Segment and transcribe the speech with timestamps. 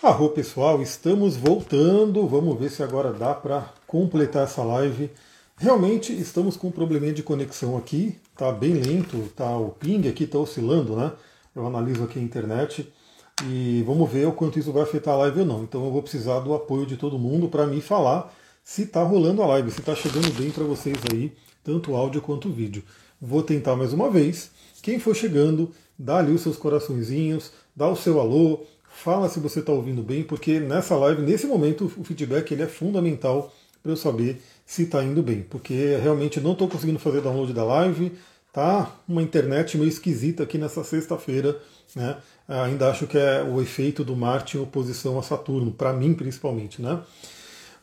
[0.00, 2.26] Arro pessoal, estamos voltando.
[2.28, 5.10] Vamos ver se agora dá para completar essa live.
[5.56, 10.22] Realmente estamos com um probleminha de conexão aqui, tá bem lento, tá o ping aqui
[10.22, 11.12] está oscilando, né?
[11.54, 12.88] Eu analiso aqui a internet
[13.44, 15.62] e vamos ver o quanto isso vai afetar a live ou não.
[15.64, 18.32] Então eu vou precisar do apoio de todo mundo para me falar
[18.62, 21.32] se está rolando a live, se está chegando bem para vocês aí,
[21.64, 22.84] tanto áudio quanto vídeo.
[23.20, 24.52] Vou tentar mais uma vez.
[24.80, 28.60] Quem for chegando, dá ali os seus coraçõezinhos, dá o seu alô,
[29.02, 32.66] fala se você está ouvindo bem, porque nessa live, nesse momento, o feedback ele é
[32.66, 33.52] fundamental
[33.82, 37.64] para eu saber se está indo bem, porque realmente não estou conseguindo fazer download da
[37.64, 38.12] live,
[38.52, 41.56] tá uma internet meio esquisita aqui nessa sexta-feira,
[41.94, 42.16] né?
[42.48, 46.82] Ainda acho que é o efeito do Marte em oposição a Saturno, para mim principalmente,
[46.82, 47.00] né?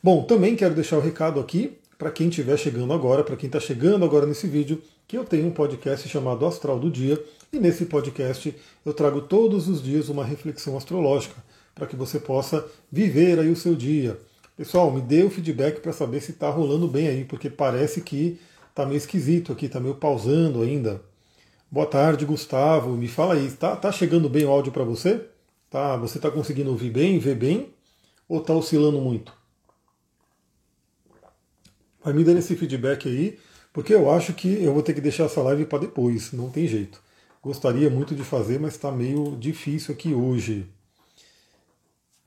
[0.04, 3.60] Bom, também quero deixar o recado aqui para quem estiver chegando agora, para quem está
[3.60, 7.22] chegando agora nesse vídeo, que eu tenho um podcast chamado Astral do Dia,
[7.54, 8.54] e nesse podcast
[8.86, 11.36] eu trago todos os dias uma reflexão astrológica
[11.74, 14.18] para que você possa viver aí o seu dia.
[14.58, 18.40] Pessoal, me dê o feedback para saber se está rolando bem aí, porque parece que
[18.70, 21.02] está meio esquisito aqui, está meio pausando ainda.
[21.70, 22.92] Boa tarde, Gustavo.
[22.96, 25.26] Me fala aí, está tá chegando bem o áudio para você?
[25.70, 27.74] Tá, você está conseguindo ouvir bem, ver bem?
[28.30, 29.34] Ou está oscilando muito?
[32.06, 33.40] Vai me dando esse feedback aí,
[33.74, 36.68] porque eu acho que eu vou ter que deixar essa live para depois, não tem
[36.68, 37.02] jeito.
[37.42, 40.68] Gostaria muito de fazer, mas está meio difícil aqui hoje.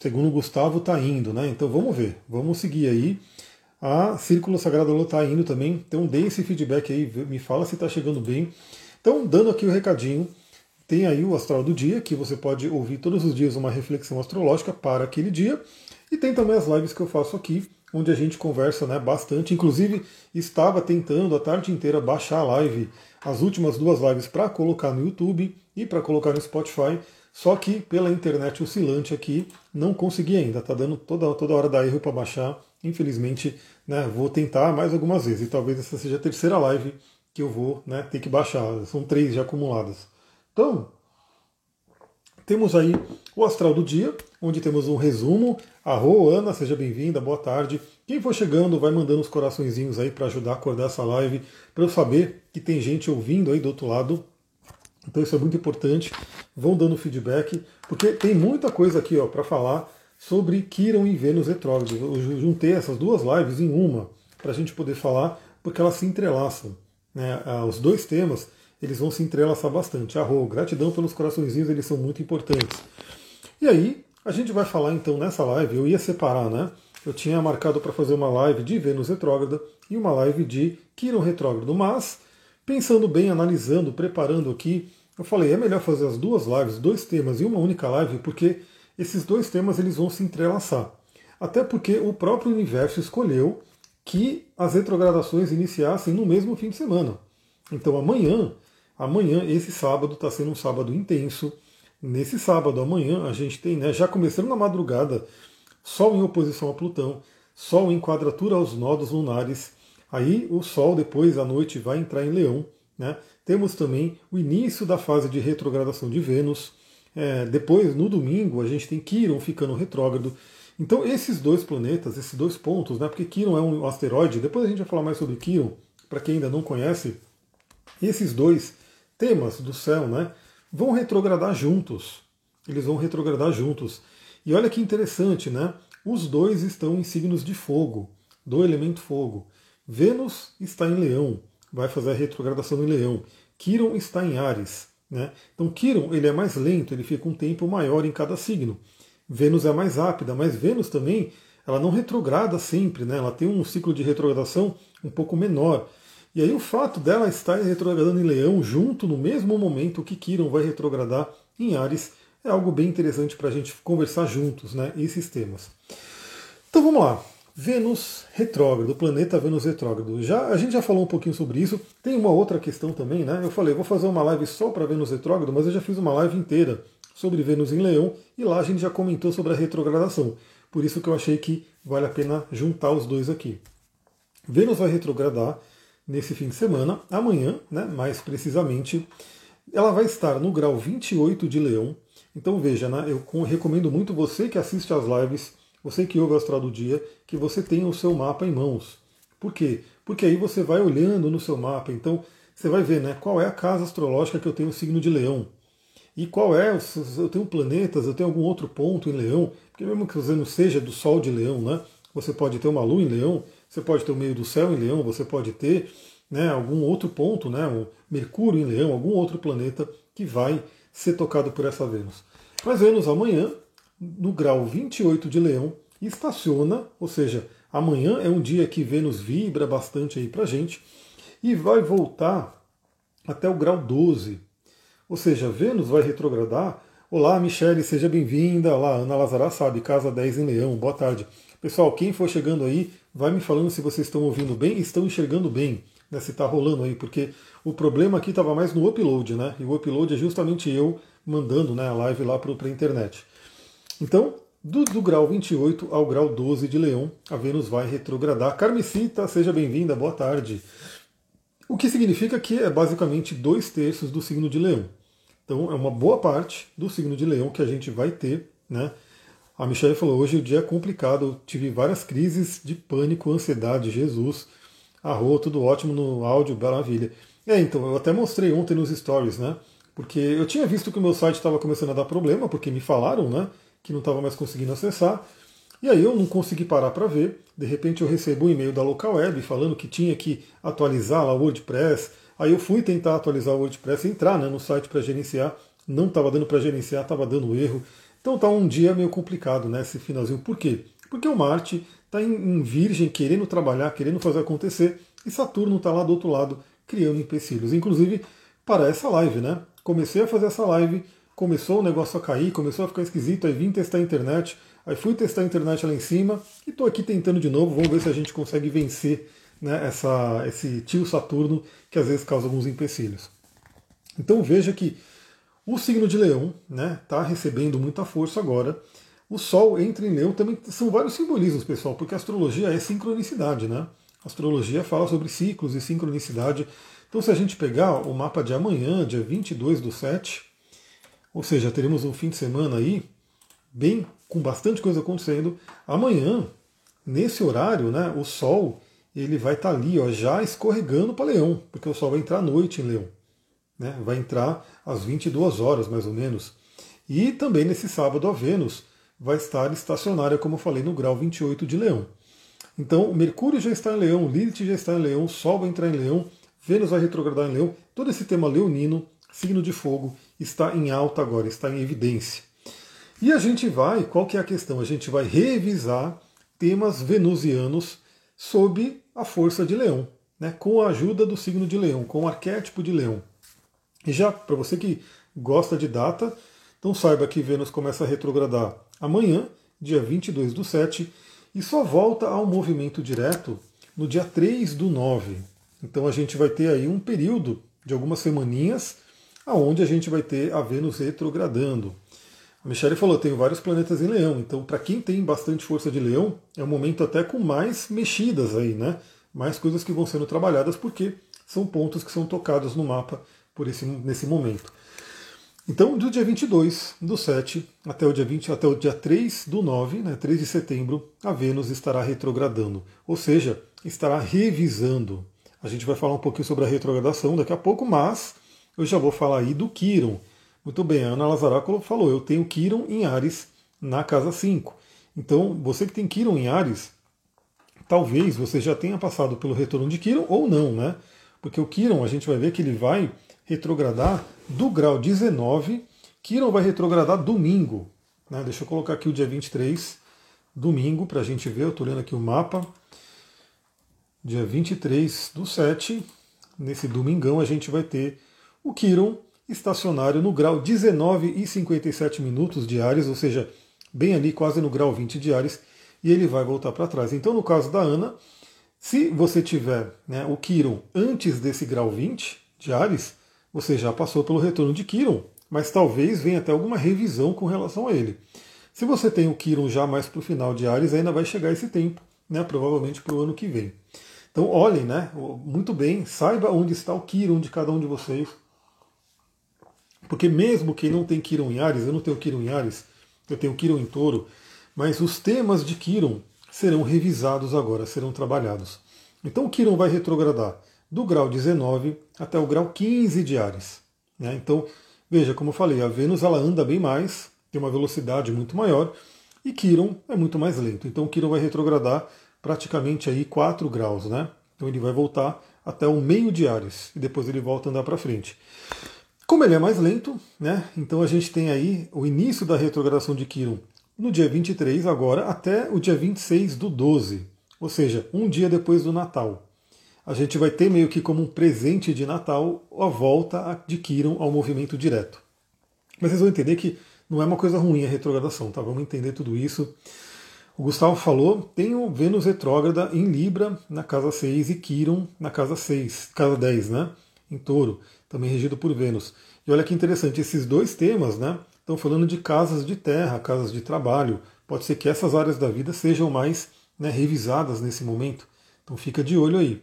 [0.01, 1.47] Segundo o Gustavo, está indo, né?
[1.47, 3.21] Então vamos ver, vamos seguir aí.
[3.81, 7.77] A Círculo Sagrado Lua está indo também, então dê esse feedback aí, me fala se
[7.77, 8.53] está chegando bem.
[9.01, 10.29] Então, dando aqui o recadinho,
[10.89, 14.19] tem aí o Astral do Dia, que você pode ouvir todos os dias uma reflexão
[14.19, 15.62] astrológica para aquele dia.
[16.11, 19.55] E tem também as lives que eu faço aqui, onde a gente conversa né, bastante.
[19.55, 22.89] Inclusive, estava tentando a tarde inteira baixar a live
[23.25, 26.98] as últimas duas lives para colocar no YouTube e para colocar no Spotify,
[27.33, 31.86] só que pela internet oscilante aqui não consegui ainda, tá dando toda, toda hora da
[31.86, 32.59] erro para baixar.
[32.83, 36.94] Infelizmente, né, vou tentar mais algumas vezes e talvez essa seja a terceira live
[37.34, 38.62] que eu vou né, ter que baixar.
[38.87, 40.06] São três já acumuladas.
[40.53, 40.88] Então,
[42.48, 42.94] temos aí
[43.36, 45.59] o astral do dia, onde temos um resumo.
[45.84, 47.78] Arro, Ana, seja bem-vinda, boa tarde.
[48.06, 51.42] Quem for chegando, vai mandando os coraçõezinhos aí para ajudar a acordar essa live,
[51.75, 54.25] para eu saber que tem gente ouvindo aí do outro lado.
[55.06, 56.10] Então isso é muito importante.
[56.56, 59.86] Vão dando feedback, porque tem muita coisa aqui para falar
[60.19, 61.94] sobre Kiron e Vênus retrógrado.
[61.94, 64.09] Eu juntei essas duas lives em uma
[64.41, 66.75] para a gente poder falar, porque elas se entrelaçam.
[67.15, 67.42] Né?
[67.44, 68.48] Ah, os dois temas
[68.81, 70.19] eles vão se entrelaçar bastante.
[70.19, 72.78] Arro, gratidão pelos coraçõezinhos, eles são muito importantes.
[73.61, 76.71] E aí, a gente vai falar então nessa live, eu ia separar, né?
[77.05, 81.21] Eu tinha marcado para fazer uma live de Vênus retrógrada e uma live de Quiron
[81.21, 82.21] retrógrado, mas
[82.66, 87.41] pensando bem, analisando, preparando aqui, eu falei, é melhor fazer as duas lives, dois temas
[87.41, 88.60] e uma única live, porque
[88.99, 90.93] esses dois temas eles vão se entrelaçar.
[91.41, 93.62] Até porque o próprio universo escolheu
[94.05, 97.19] que as retrogradações iniciassem no mesmo fim de semana.
[97.72, 98.53] Então amanhã
[98.98, 101.53] Amanhã, esse sábado, está sendo um sábado intenso.
[102.03, 105.25] Nesse sábado, amanhã, a gente tem, né, já começando na madrugada,
[105.84, 107.22] Sol em oposição a Plutão,
[107.54, 109.72] Sol em quadratura aos nodos lunares.
[110.10, 112.66] Aí o Sol, depois à noite, vai entrar em Leão.
[112.98, 113.16] Né?
[113.44, 116.72] Temos também o início da fase de retrogradação de Vênus.
[117.15, 120.36] É, depois, no domingo, a gente tem Quiron ficando retrógrado.
[120.78, 124.69] Então, esses dois planetas, esses dois pontos, né, porque Quiron é um asteroide, depois a
[124.69, 125.72] gente vai falar mais sobre Quiron,
[126.09, 127.16] para quem ainda não conhece,
[128.00, 128.75] esses dois
[129.19, 130.33] temas do céu, né,
[130.73, 132.23] vão retrogradar juntos.
[132.67, 134.01] Eles vão retrogradar juntos.
[134.47, 135.75] E olha que interessante, né?
[136.05, 138.09] Os dois estão em signos de fogo,
[138.47, 139.47] do elemento fogo.
[139.87, 141.41] Vênus está em Leão,
[141.73, 143.23] vai fazer a retrogradação em Leão.
[143.59, 144.89] Quiron está em Ares.
[145.11, 145.33] Né?
[145.55, 148.78] Então Quiron ele é mais lento, ele fica um tempo maior em cada signo.
[149.28, 151.33] Vênus é mais rápida, mas Vênus também
[151.67, 153.19] ela não retrograda sempre, né?
[153.19, 155.89] ela tem um ciclo de retrogradação um pouco menor.
[156.34, 160.50] E aí o fato dela estar retrogradando em Leão junto no mesmo momento que Quiron
[160.50, 161.28] vai retrogradar
[161.59, 162.12] em Ares
[162.44, 164.93] é algo bem interessante para a gente conversar juntos, né?
[164.97, 165.71] Esses temas.
[166.71, 167.22] Então vamos lá.
[167.54, 170.22] Vênus retrógrado, planeta Vênus retrógrado.
[170.22, 171.80] Já, a gente já falou um pouquinho sobre isso.
[172.01, 173.41] Tem uma outra questão também, né?
[173.42, 176.13] Eu falei, vou fazer uma live só para Vênus retrógrado, mas eu já fiz uma
[176.13, 176.84] live inteira
[177.15, 180.36] sobre Vênus em Leão e lá a gente já comentou sobre a retrogradação.
[180.71, 183.59] Por isso que eu achei que vale a pena juntar os dois aqui.
[184.47, 185.59] Vênus vai retrogradar
[186.09, 187.01] nesse fim de semana.
[187.10, 189.07] Amanhã, né, mais precisamente,
[189.72, 191.95] ela vai estar no grau 28 de Leão.
[192.34, 195.53] Então veja, né, eu recomendo muito você que assiste às lives,
[195.84, 198.99] você que ouve o Astral do Dia, que você tenha o seu mapa em mãos.
[199.39, 199.83] Por quê?
[200.05, 203.47] Porque aí você vai olhando no seu mapa, então você vai ver né, qual é
[203.47, 205.47] a casa astrológica que eu tenho o signo de Leão.
[206.16, 206.77] e qual é,
[207.16, 210.45] eu tenho planetas, eu tenho algum outro ponto em Leão, porque mesmo que você não
[210.45, 211.81] seja do Sol de Leão, né?
[212.13, 214.76] Você pode ter uma Lua em Leão, você pode ter o meio do céu em
[214.76, 215.92] Leão, você pode ter
[216.30, 220.62] né, algum outro ponto, né, um Mercúrio em Leão, algum outro planeta que vai
[220.92, 222.24] ser tocado por essa Vênus.
[222.65, 223.53] Mas Vênus amanhã,
[224.00, 229.66] no grau 28 de Leão, estaciona, ou seja, amanhã é um dia que Vênus vibra
[229.66, 230.82] bastante aí pra gente,
[231.42, 232.65] e vai voltar
[233.26, 234.41] até o grau 12.
[235.09, 236.82] Ou seja, Vênus vai retrogradar.
[237.10, 238.74] Olá, Michele, seja bem-vinda.
[238.74, 240.76] Olá, Ana Lazará sabe, casa 10 em Leão.
[240.76, 241.26] Boa tarde.
[241.60, 245.51] Pessoal, quem for chegando aí, vai me falando se vocês estão ouvindo bem estão enxergando
[245.51, 247.31] bem, né, se está rolando aí, porque
[247.65, 249.57] o problema aqui estava mais no upload, né?
[249.59, 253.25] E o upload é justamente eu mandando né, a live lá para a internet.
[254.01, 258.57] Então, do, do, grau 28 ao grau 12 de Leão, a Vênus vai retrogradar.
[258.57, 260.62] Carmesita, seja bem-vinda, boa tarde.
[261.69, 264.85] O que significa que é basicamente dois terços do signo de Leão.
[265.45, 268.93] Então, é uma boa parte do signo de Leão que a gente vai ter, né?
[269.59, 274.47] A Michelle falou: hoje o dia é complicado, tive várias crises de pânico, ansiedade, Jesus.
[275.02, 277.11] Arro, tudo ótimo no áudio, maravilha.
[277.47, 279.57] É, então, eu até mostrei ontem nos stories, né?
[279.95, 282.78] Porque eu tinha visto que o meu site estava começando a dar problema, porque me
[282.78, 283.49] falaram, né?
[283.83, 285.26] Que não estava mais conseguindo acessar.
[285.83, 287.45] E aí eu não consegui parar para ver.
[287.57, 291.33] De repente eu recebo um e-mail da local web falando que tinha que atualizar lá
[291.33, 292.11] o WordPress.
[292.38, 295.57] Aí eu fui tentar atualizar o WordPress, entrar né, no site para gerenciar.
[295.87, 297.83] Não estava dando para gerenciar, estava dando erro.
[298.28, 299.80] Então está um dia meio complicado, né?
[299.80, 300.38] Esse finalzinho.
[300.40, 300.85] Por quê?
[301.09, 305.90] Porque o Marte está em, em Virgem, querendo trabalhar, querendo fazer acontecer, e Saturno está
[305.90, 307.73] lá do outro lado, criando empecilhos.
[307.73, 308.21] Inclusive
[308.66, 309.62] para essa live, né?
[309.83, 311.02] Comecei a fazer essa live,
[311.35, 314.95] começou o negócio a cair, começou a ficar esquisito, aí vim testar a internet, aí
[314.95, 318.02] fui testar a internet lá em cima e estou aqui tentando de novo, vamos ver
[318.02, 322.66] se a gente consegue vencer né, essa, esse tio Saturno que às vezes causa alguns
[322.66, 323.30] empecilhos.
[324.19, 324.99] Então veja que
[325.70, 328.80] o signo de Leão está né, tá recebendo muita força agora.
[329.28, 333.68] O Sol entra em Leão também são vários simbolismos, pessoal, porque a astrologia é sincronicidade,
[333.68, 333.87] né?
[334.25, 336.66] A astrologia fala sobre ciclos e sincronicidade.
[337.06, 340.40] Então, se a gente pegar o mapa de amanhã, dia 22 do 7,
[341.35, 343.02] ou seja, teremos um fim de semana aí,
[343.70, 345.59] bem com bastante coisa acontecendo.
[345.87, 346.47] Amanhã,
[347.04, 348.80] nesse horário, né, o Sol
[349.14, 352.38] ele vai estar tá ali, ó, já escorregando para Leão, porque o Sol vai entrar
[352.38, 353.17] à noite em Leão
[353.78, 356.52] né, vai entrar às 22 horas mais ou menos.
[357.09, 358.85] E também nesse sábado a Vênus
[359.19, 362.07] vai estar estacionária, como eu falei, no grau 28 de Leão.
[362.78, 365.97] Então, Mercúrio já está em Leão, Lilith já está em Leão, Sol vai entrar em
[365.97, 366.26] Leão,
[366.64, 367.75] Vênus vai retrogradar em Leão.
[367.95, 372.45] Todo esse tema leonino, signo de fogo, está em alta agora, está em evidência.
[373.21, 374.78] E a gente vai, qual que é a questão?
[374.78, 376.21] A gente vai revisar
[376.57, 377.99] temas venusianos
[378.37, 380.07] sob a força de Leão,
[380.38, 383.21] né, com a ajuda do signo de Leão, com o arquétipo de Leão.
[384.09, 385.02] E já para você que
[385.37, 386.35] gosta de data,
[386.78, 389.47] então saiba que Vênus começa a retrogradar amanhã,
[389.78, 391.12] dia 22 do 7,
[391.55, 393.59] e só volta ao movimento direto
[393.95, 395.37] no dia 3 do 9.
[395.85, 398.97] Então a gente vai ter aí um período de algumas semaninhas
[399.45, 401.95] aonde a gente vai ter a Vênus retrogradando.
[402.64, 406.00] A Michelle falou, tenho vários planetas em Leão, então para quem tem bastante força de
[406.00, 408.97] Leão, é um momento até com mais mexidas aí, né?
[409.35, 411.12] Mais coisas que vão sendo trabalhadas porque
[411.47, 413.21] são pontos que são tocados no mapa
[413.59, 414.73] por esse, nesse momento.
[415.69, 419.61] Então, do dia 22 do 7 até o dia 20, até o dia 3 do
[419.61, 425.26] 9, né, 3 de setembro, a Vênus estará retrogradando, ou seja, estará revisando.
[425.61, 428.37] A gente vai falar um pouquinho sobre a retrogradação daqui a pouco, mas
[428.78, 430.21] eu já vou falar aí do Quiron.
[430.64, 433.49] Muito bem, a Ana Lazaráculo falou, eu tenho Quiron em Ares
[433.80, 434.75] na casa 5.
[435.16, 436.92] Então, você que tem Quiron em Ares,
[437.88, 440.94] talvez você já tenha passado pelo retorno de Quiron ou não, né?
[441.42, 443.11] Porque o Quiron, a gente vai ver que ele vai
[443.49, 445.85] retrogradar do grau 19.
[446.23, 447.90] Quiron vai retrogradar domingo.
[448.31, 448.43] Né?
[448.45, 449.99] Deixa eu colocar aqui o dia 23,
[450.55, 451.62] domingo, para a gente ver.
[451.62, 452.67] Eu estou olhando aqui o mapa.
[454.23, 456.05] Dia 23 do 7,
[456.59, 458.21] nesse domingão, a gente vai ter
[458.62, 459.17] o Quiron
[459.49, 463.49] estacionário no grau 19 e 57 minutos diários, ou seja,
[463.90, 465.59] bem ali, quase no grau 20 diários,
[466.05, 467.14] e ele vai voltar para trás.
[467.14, 468.14] Então, no caso da Ana,
[468.78, 473.14] se você tiver né, o Quiron antes desse grau 20 diários,
[473.60, 477.88] você já passou pelo retorno de Kiron, mas talvez venha até alguma revisão com relação
[477.88, 478.16] a ele.
[478.72, 481.50] Se você tem o Kiron já mais para o final de Ares, ainda vai chegar
[481.50, 482.00] esse tempo,
[482.30, 483.72] né, provavelmente para o ano que vem.
[484.30, 485.10] Então olhem, né,
[485.44, 488.28] muito bem, saiba onde está o Kiron de cada um de vocês.
[490.08, 492.84] Porque mesmo quem não tem Kiron em Ares, eu não tenho Kiron em Ares,
[493.28, 494.28] eu tenho Kiron em Touro,
[494.76, 498.78] mas os temas de Kiron serão revisados agora, serão trabalhados.
[499.24, 500.60] Então o Kiron vai retrogradar
[500.90, 503.80] do grau 19 até o grau 15 de Ares.
[504.18, 504.35] Né?
[504.35, 504.66] Então,
[505.11, 508.92] Veja, como eu falei, a Vênus ela anda bem mais, tem uma velocidade muito maior,
[509.42, 510.87] e Quiron é muito mais lento.
[510.87, 512.07] Então Quiron vai retrogradar
[512.42, 514.28] praticamente aí 4 graus, né?
[514.54, 517.85] Então ele vai voltar até o meio de Ares e depois ele volta a andar
[517.85, 518.37] para frente.
[519.26, 520.64] Como ele é mais lento, né?
[520.76, 523.59] Então a gente tem aí o início da retrogradação de Quiron
[523.99, 527.26] no dia 23 agora até o dia 26 do 12,
[527.59, 529.48] ou seja, um dia depois do Natal.
[530.08, 534.16] A gente vai ter meio que como um presente de Natal a volta de Quiron
[534.18, 535.22] ao movimento direto.
[536.00, 536.78] Mas vocês vão entender que
[537.10, 538.62] não é uma coisa ruim a retrogradação, tá?
[538.62, 539.74] Vamos entender tudo isso.
[540.56, 545.30] O Gustavo falou, tem o Vênus retrógrada em Libra na casa 6 e Quiron na
[545.30, 546.88] casa 6, casa 10, né?
[547.30, 549.12] Em touro, também regido por Vênus.
[549.46, 551.38] E olha que interessante, esses dois temas, né?
[551.60, 554.22] Estão falando de casas de terra, casas de trabalho.
[554.46, 556.48] Pode ser que essas áreas da vida sejam mais
[556.78, 558.26] né, revisadas nesse momento.
[558.64, 559.62] Então fica de olho aí.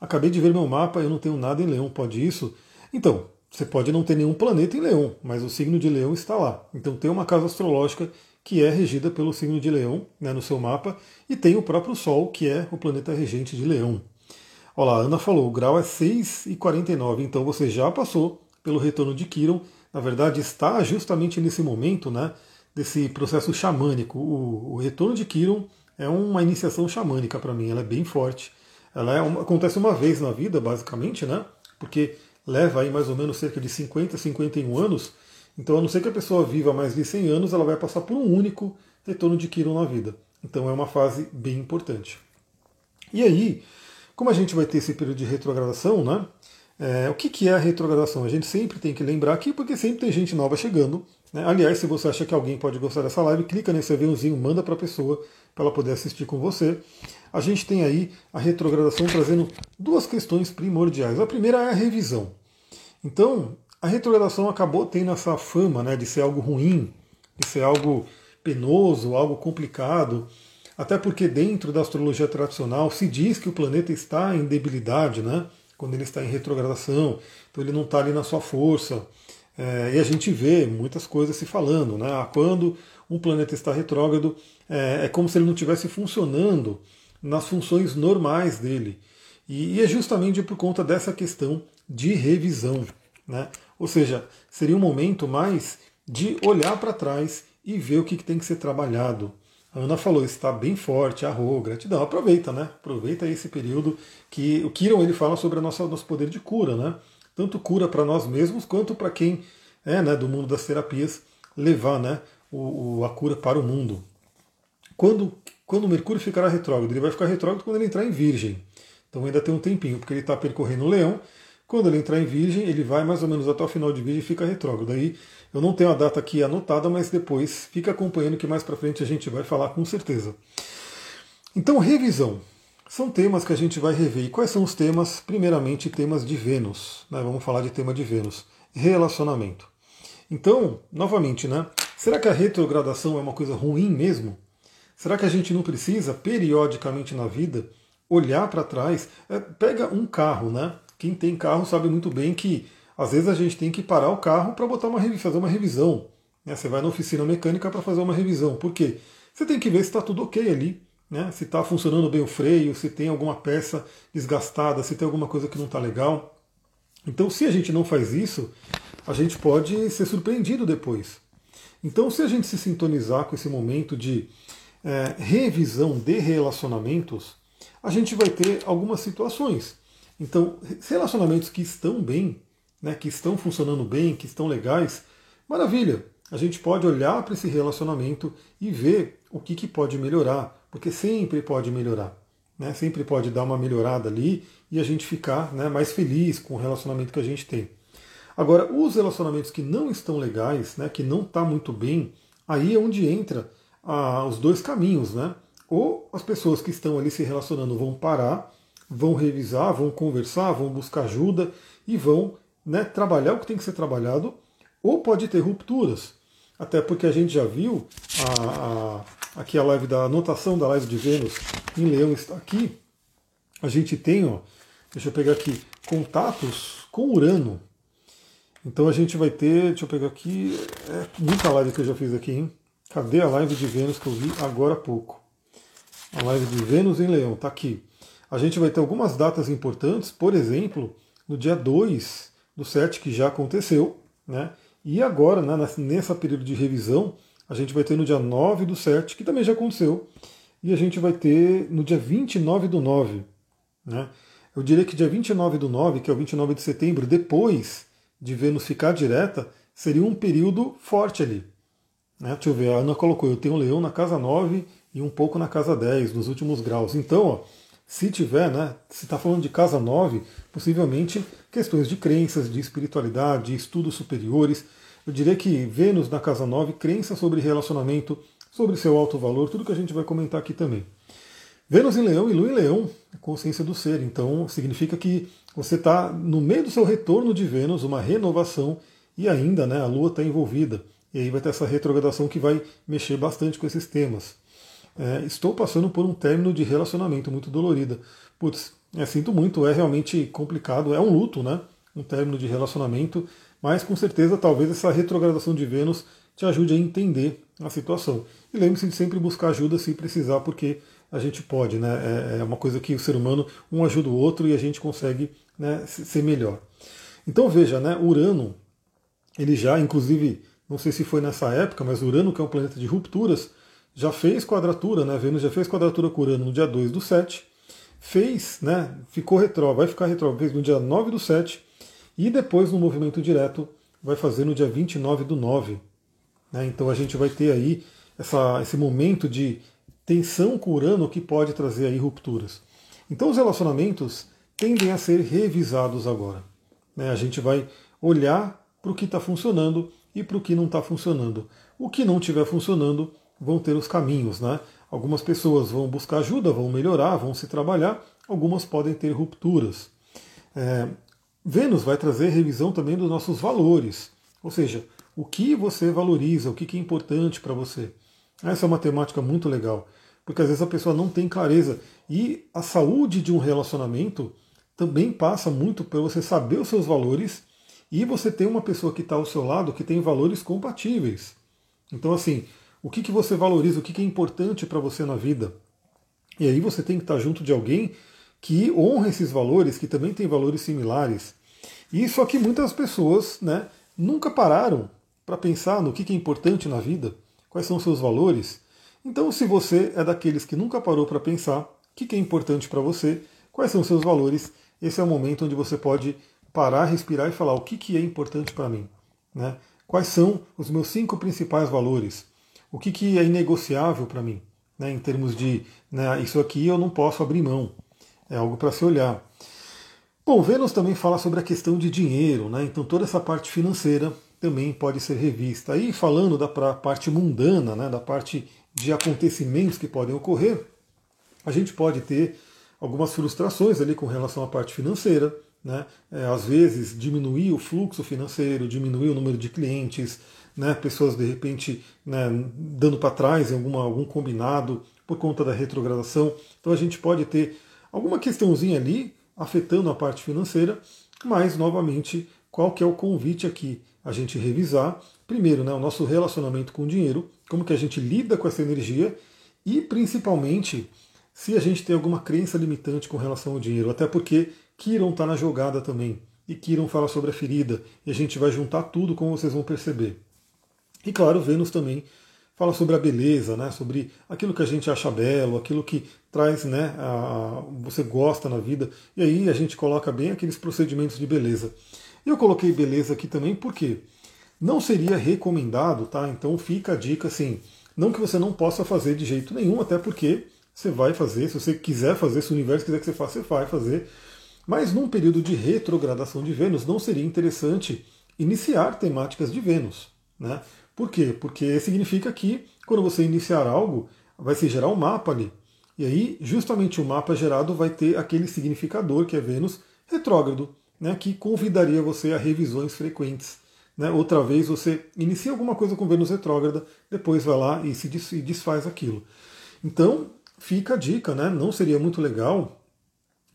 [0.00, 2.54] Acabei de ver meu mapa, eu não tenho nada em Leão, pode isso?
[2.92, 6.34] Então, você pode não ter nenhum planeta em Leão, mas o signo de Leão está
[6.34, 6.64] lá.
[6.74, 8.10] Então tem uma casa astrológica
[8.44, 10.96] que é regida pelo signo de Leão né, no seu mapa,
[11.28, 14.00] e tem o próprio Sol, que é o planeta regente de Leão.
[14.76, 19.14] Olha lá, a Ana falou, o grau é 6,49, então você já passou pelo retorno
[19.14, 19.62] de Quiron.
[19.92, 22.32] Na verdade, está justamente nesse momento né,
[22.74, 24.18] desse processo xamânico.
[24.18, 25.64] O, o retorno de Quiron
[25.98, 28.52] é uma iniciação xamânica para mim, ela é bem forte.
[28.96, 31.44] Ela é uma, acontece uma vez na vida, basicamente, né?
[31.78, 35.12] Porque leva aí mais ou menos cerca de 50, 51 anos.
[35.58, 38.00] Então, a não ser que a pessoa viva mais de 100 anos, ela vai passar
[38.00, 38.74] por um único
[39.06, 40.16] retorno de Quiron na vida.
[40.42, 42.18] Então, é uma fase bem importante.
[43.12, 43.62] E aí,
[44.14, 46.26] como a gente vai ter esse período de retrogradação, né?
[46.78, 48.24] É, o que, que é a retrogradação?
[48.24, 51.04] A gente sempre tem que lembrar aqui, porque sempre tem gente nova chegando.
[51.32, 51.44] Né?
[51.44, 54.74] Aliás, se você acha que alguém pode gostar dessa live, clica nesse aviãozinho, manda para
[54.74, 55.22] a pessoa,
[55.54, 56.78] para ela poder assistir com você.
[57.36, 59.46] A gente tem aí a retrogradação trazendo
[59.78, 61.20] duas questões primordiais.
[61.20, 62.30] A primeira é a revisão.
[63.04, 66.94] Então, a retrogradação acabou tendo essa fama né, de ser algo ruim,
[67.38, 68.06] de ser algo
[68.42, 70.26] penoso, algo complicado,
[70.78, 75.44] até porque dentro da astrologia tradicional se diz que o planeta está em debilidade, né?
[75.76, 77.18] Quando ele está em retrogradação,
[77.50, 79.06] então ele não está ali na sua força.
[79.58, 82.10] É, e a gente vê muitas coisas se falando, né?
[82.10, 82.78] Ah, quando
[83.10, 84.34] um planeta está retrógrado,
[84.70, 86.80] é, é como se ele não estivesse funcionando
[87.22, 89.00] nas funções normais dele.
[89.48, 92.84] E, é justamente por conta dessa questão de revisão.
[93.26, 93.48] Né?
[93.78, 98.38] Ou seja, seria um momento mais de olhar para trás e ver o que, tem
[98.38, 99.32] que ser trabalhado.
[99.74, 102.02] A Ana falou, está bem forte, arro, gratidão.
[102.02, 102.62] Aproveita, né?
[102.62, 103.98] Aproveita esse período
[104.30, 106.94] que o Kiron ele fala sobre o nosso, nosso poder de cura, né?
[107.34, 109.42] Tanto cura para nós mesmos quanto para quem
[109.84, 111.22] é né, do mundo das terapias
[111.56, 112.20] levar né,
[112.50, 114.02] o, o, a cura para o mundo.
[114.96, 115.32] Quando,
[115.66, 116.90] quando o Mercúrio ficará retrógrado?
[116.90, 118.62] Ele vai ficar retrógrado quando ele entrar em Virgem.
[119.10, 121.20] Então ainda tem um tempinho, porque ele está percorrendo o Leão
[121.66, 124.20] quando ele entrar em Virgem, ele vai mais ou menos até o final de Virgem
[124.20, 124.92] e fica retrógrado.
[124.92, 125.16] Aí
[125.52, 129.02] eu não tenho a data aqui anotada, mas depois fica acompanhando que mais para frente
[129.02, 130.34] a gente vai falar com certeza.
[131.56, 132.40] Então, revisão.
[132.88, 134.26] São temas que a gente vai rever.
[134.26, 135.18] E quais são os temas?
[135.18, 137.04] Primeiramente, temas de Vênus.
[137.10, 137.20] Né?
[137.20, 138.44] Vamos falar de tema de Vênus.
[138.72, 139.68] Relacionamento.
[140.30, 141.66] Então, novamente, né?
[141.96, 144.38] Será que a retrogradação é uma coisa ruim mesmo?
[144.96, 147.68] Será que a gente não precisa, periodicamente na vida,
[148.08, 149.08] olhar para trás?
[149.28, 150.74] É, pega um carro, né?
[150.98, 154.16] Quem tem carro sabe muito bem que às vezes a gente tem que parar o
[154.16, 156.08] carro para botar uma fazer uma revisão.
[156.44, 156.56] Né?
[156.56, 158.56] Você vai na oficina mecânica para fazer uma revisão.
[158.56, 158.96] Por quê?
[159.34, 161.30] Você tem que ver se está tudo ok ali, né?
[161.30, 163.84] se está funcionando bem o freio, se tem alguma peça
[164.14, 166.40] desgastada, se tem alguma coisa que não está legal.
[167.06, 168.50] Então, se a gente não faz isso,
[169.06, 171.18] a gente pode ser surpreendido depois.
[171.84, 174.28] Então, se a gente se sintonizar com esse momento de
[174.86, 177.34] é, revisão de relacionamentos,
[177.82, 179.76] a gente vai ter algumas situações.
[180.18, 182.40] Então, relacionamentos que estão bem,
[182.80, 185.02] né, que estão funcionando bem, que estão legais,
[185.48, 186.06] maravilha.
[186.30, 190.92] A gente pode olhar para esse relacionamento e ver o que, que pode melhorar, porque
[190.92, 192.16] sempre pode melhorar.
[192.56, 196.54] Né, sempre pode dar uma melhorada ali e a gente ficar né, mais feliz com
[196.54, 197.68] o relacionamento que a gente tem.
[198.36, 202.14] Agora, os relacionamentos que não estão legais, né, que não está muito bem,
[202.46, 203.50] aí é onde entra
[203.86, 205.14] ah, os dois caminhos.
[205.14, 205.34] Né?
[205.68, 208.52] Ou as pessoas que estão ali se relacionando vão parar
[208.88, 211.50] vão revisar, vão conversar, vão buscar ajuda
[211.86, 214.34] e vão né, trabalhar o que tem que ser trabalhado,
[214.82, 216.14] ou pode ter rupturas.
[216.58, 217.86] Até porque a gente já viu
[218.18, 219.00] a,
[219.36, 221.34] a, aqui a live da anotação da live de Vênus
[221.76, 222.78] em Leão está aqui.
[223.60, 224.38] A gente tem, ó,
[224.92, 227.60] deixa eu pegar aqui, contatos com Urano.
[228.64, 231.94] Então a gente vai ter, deixa eu pegar aqui, é muita live que eu já
[231.94, 232.52] fiz aqui, hein?
[232.90, 235.20] Cadê a live de Vênus que eu vi agora há pouco?
[236.12, 237.82] A live de Vênus em Leão, tá aqui
[238.30, 240.94] a gente vai ter algumas datas importantes, por exemplo,
[241.28, 244.50] no dia 2 do 7, que já aconteceu, né?
[244.84, 247.14] E agora, né, nessa período de revisão,
[247.48, 250.08] a gente vai ter no dia 9 do 7, que também já aconteceu,
[250.62, 253.24] e a gente vai ter no dia 29 do 9.
[253.84, 254.08] Né?
[254.54, 257.86] Eu diria que dia 29 do 9, que é o 29 de setembro, depois
[258.20, 261.44] de Vênus ficar direta, seria um período forte ali.
[262.20, 262.34] Né?
[262.34, 265.10] Deixa eu ver, a Ana colocou, eu tenho um leão na casa 9 e um
[265.10, 266.94] pouco na casa 10, nos últimos graus.
[266.94, 267.40] Então, ó,
[267.86, 273.46] se tiver, né, se está falando de casa 9, possivelmente questões de crenças, de espiritualidade,
[273.46, 274.64] de estudos superiores.
[275.06, 278.18] Eu diria que Vênus na casa 9, crença sobre relacionamento,
[278.50, 280.84] sobre seu alto valor, tudo que a gente vai comentar aqui também.
[281.68, 284.00] Vênus em Leão e Lua em Leão, consciência do ser.
[284.02, 288.78] Então significa que você está no meio do seu retorno de Vênus, uma renovação,
[289.16, 290.82] e ainda né, a Lua está envolvida.
[291.12, 294.36] E aí vai ter essa retrogradação que vai mexer bastante com esses temas.
[294.98, 297.98] É, estou passando por um término de relacionamento muito dolorida.
[298.38, 301.60] Putz, é, sinto muito, é realmente complicado, é um luto, né?
[301.94, 303.26] Um término de relacionamento,
[303.62, 308.24] mas com certeza talvez essa retrogradação de Vênus te ajude a entender a situação.
[308.52, 310.78] E lembre-se de sempre buscar ajuda se precisar, porque
[311.10, 312.34] a gente pode, né?
[312.34, 314.80] É, é uma coisa que o ser humano um ajuda o outro e a gente
[314.80, 316.60] consegue né, ser melhor.
[317.26, 317.96] Então veja, né?
[317.96, 318.54] Urano,
[319.38, 322.78] ele já, inclusive, não sei se foi nessa época, mas Urano, que é um planeta
[322.78, 323.50] de rupturas,
[323.94, 325.16] já fez quadratura, né?
[325.16, 327.44] Vênus já fez quadratura com Urano no dia 2 do 7,
[328.00, 328.94] fez, né?
[329.08, 331.64] Ficou retró, vai ficar retró, fez no dia 9 do 7,
[332.18, 333.68] e depois no movimento direto
[334.02, 335.78] vai fazer no dia 29 do 9.
[336.52, 336.66] Né?
[336.66, 337.84] Então a gente vai ter aí
[338.18, 339.60] essa, esse momento de
[340.04, 342.62] tensão com Urano que pode trazer aí rupturas.
[343.10, 346.42] Então os relacionamentos tendem a ser revisados agora.
[346.96, 347.10] Né?
[347.10, 347.66] A gente vai
[348.00, 351.46] olhar para o que está funcionando e para o que não está funcionando.
[351.78, 354.40] O que não estiver funcionando vão ter os caminhos.
[354.40, 354.58] Né?
[354.90, 359.90] Algumas pessoas vão buscar ajuda, vão melhorar, vão se trabalhar, algumas podem ter rupturas.
[360.56, 360.88] É,
[361.44, 364.10] Vênus vai trazer revisão também dos nossos valores,
[364.42, 367.92] ou seja, o que você valoriza, o que é importante para você.
[368.42, 369.86] Essa é uma temática muito legal,
[370.24, 371.78] porque às vezes a pessoa não tem clareza.
[372.08, 374.32] E a saúde de um relacionamento
[374.74, 377.45] também passa muito por você saber os seus valores
[377.90, 381.34] e você ter uma pessoa que está ao seu lado que tem valores compatíveis.
[381.92, 382.44] Então, assim,
[382.82, 385.54] o que, que você valoriza, o que, que é importante para você na vida.
[386.38, 387.92] E aí você tem que estar tá junto de alguém
[388.40, 391.34] que honra esses valores, que também tem valores similares.
[391.92, 394.90] E só que muitas pessoas né, nunca pararam
[395.24, 397.14] para pensar no que, que é importante na vida
[397.56, 398.60] quais são os seus valores.
[399.02, 402.80] Então, se você é daqueles que nunca parou para pensar o que é importante para
[402.80, 406.14] você, quais são os seus valores, esse é o momento onde você pode
[406.56, 408.88] parar, respirar e falar o que é importante para mim.
[409.34, 409.58] Né?
[409.86, 412.24] Quais são os meus cinco principais valores?
[412.72, 414.40] O que é inegociável para mim?
[414.78, 414.90] Né?
[414.90, 417.72] Em termos de né, isso aqui eu não posso abrir mão.
[418.30, 419.22] É algo para se olhar.
[420.24, 422.64] Bom, Vênus também fala sobre a questão de dinheiro, né?
[422.64, 425.74] então toda essa parte financeira também pode ser revista.
[425.74, 430.64] Aí falando da parte mundana, né, da parte de acontecimentos que podem ocorrer,
[431.44, 432.40] a gente pode ter
[432.80, 435.34] algumas frustrações ali com relação à parte financeira,
[435.66, 435.84] né?
[436.12, 440.20] É, às vezes diminuir o fluxo financeiro, diminuir o número de clientes,
[440.56, 440.72] né?
[440.74, 446.32] pessoas de repente né, dando para trás em alguma, algum combinado por conta da retrogradação.
[446.60, 450.78] Então a gente pode ter alguma questãozinha ali afetando a parte financeira,
[451.24, 453.82] mas novamente qual que é o convite aqui?
[454.04, 457.98] A gente revisar, primeiro, né, o nosso relacionamento com o dinheiro, como que a gente
[457.98, 459.18] lida com essa energia
[459.64, 460.88] e principalmente
[461.34, 465.26] se a gente tem alguma crença limitante com relação ao dinheiro, até porque Kiron está
[465.26, 466.20] na jogada também.
[466.48, 469.62] E Kiron fala sobre a ferida, e a gente vai juntar tudo, como vocês vão
[469.62, 470.20] perceber.
[471.04, 472.04] E claro, Vênus também
[472.56, 473.70] fala sobre a beleza, né?
[473.70, 478.58] sobre aquilo que a gente acha belo, aquilo que traz, né, a, você gosta na
[478.58, 478.90] vida.
[479.16, 481.74] E aí a gente coloca bem aqueles procedimentos de beleza.
[482.24, 483.98] Eu coloquei beleza aqui também porque
[484.60, 486.28] não seria recomendado, tá?
[486.28, 487.60] Então fica a dica assim,
[487.96, 491.54] não que você não possa fazer de jeito nenhum, até porque você vai fazer, se
[491.54, 494.08] você quiser fazer, se o universo quiser que você faça, você vai fazer.
[494.66, 498.04] Mas num período de retrogradação de Vênus, não seria interessante
[498.38, 500.08] iniciar temáticas de Vênus.
[500.38, 500.60] Né?
[500.94, 501.34] Por quê?
[501.38, 505.52] Porque significa que quando você iniciar algo, vai se gerar um mapa ali.
[505.98, 511.14] E aí, justamente o mapa gerado vai ter aquele significador que é Vênus retrógrado né,
[511.14, 513.58] que convidaria você a revisões frequentes.
[513.96, 514.10] Né?
[514.10, 518.86] Outra vez você inicia alguma coisa com Vênus retrógrada, depois vai lá e se desfaz
[518.86, 519.22] aquilo.
[519.82, 521.48] Então, fica a dica, né?
[521.48, 522.82] não seria muito legal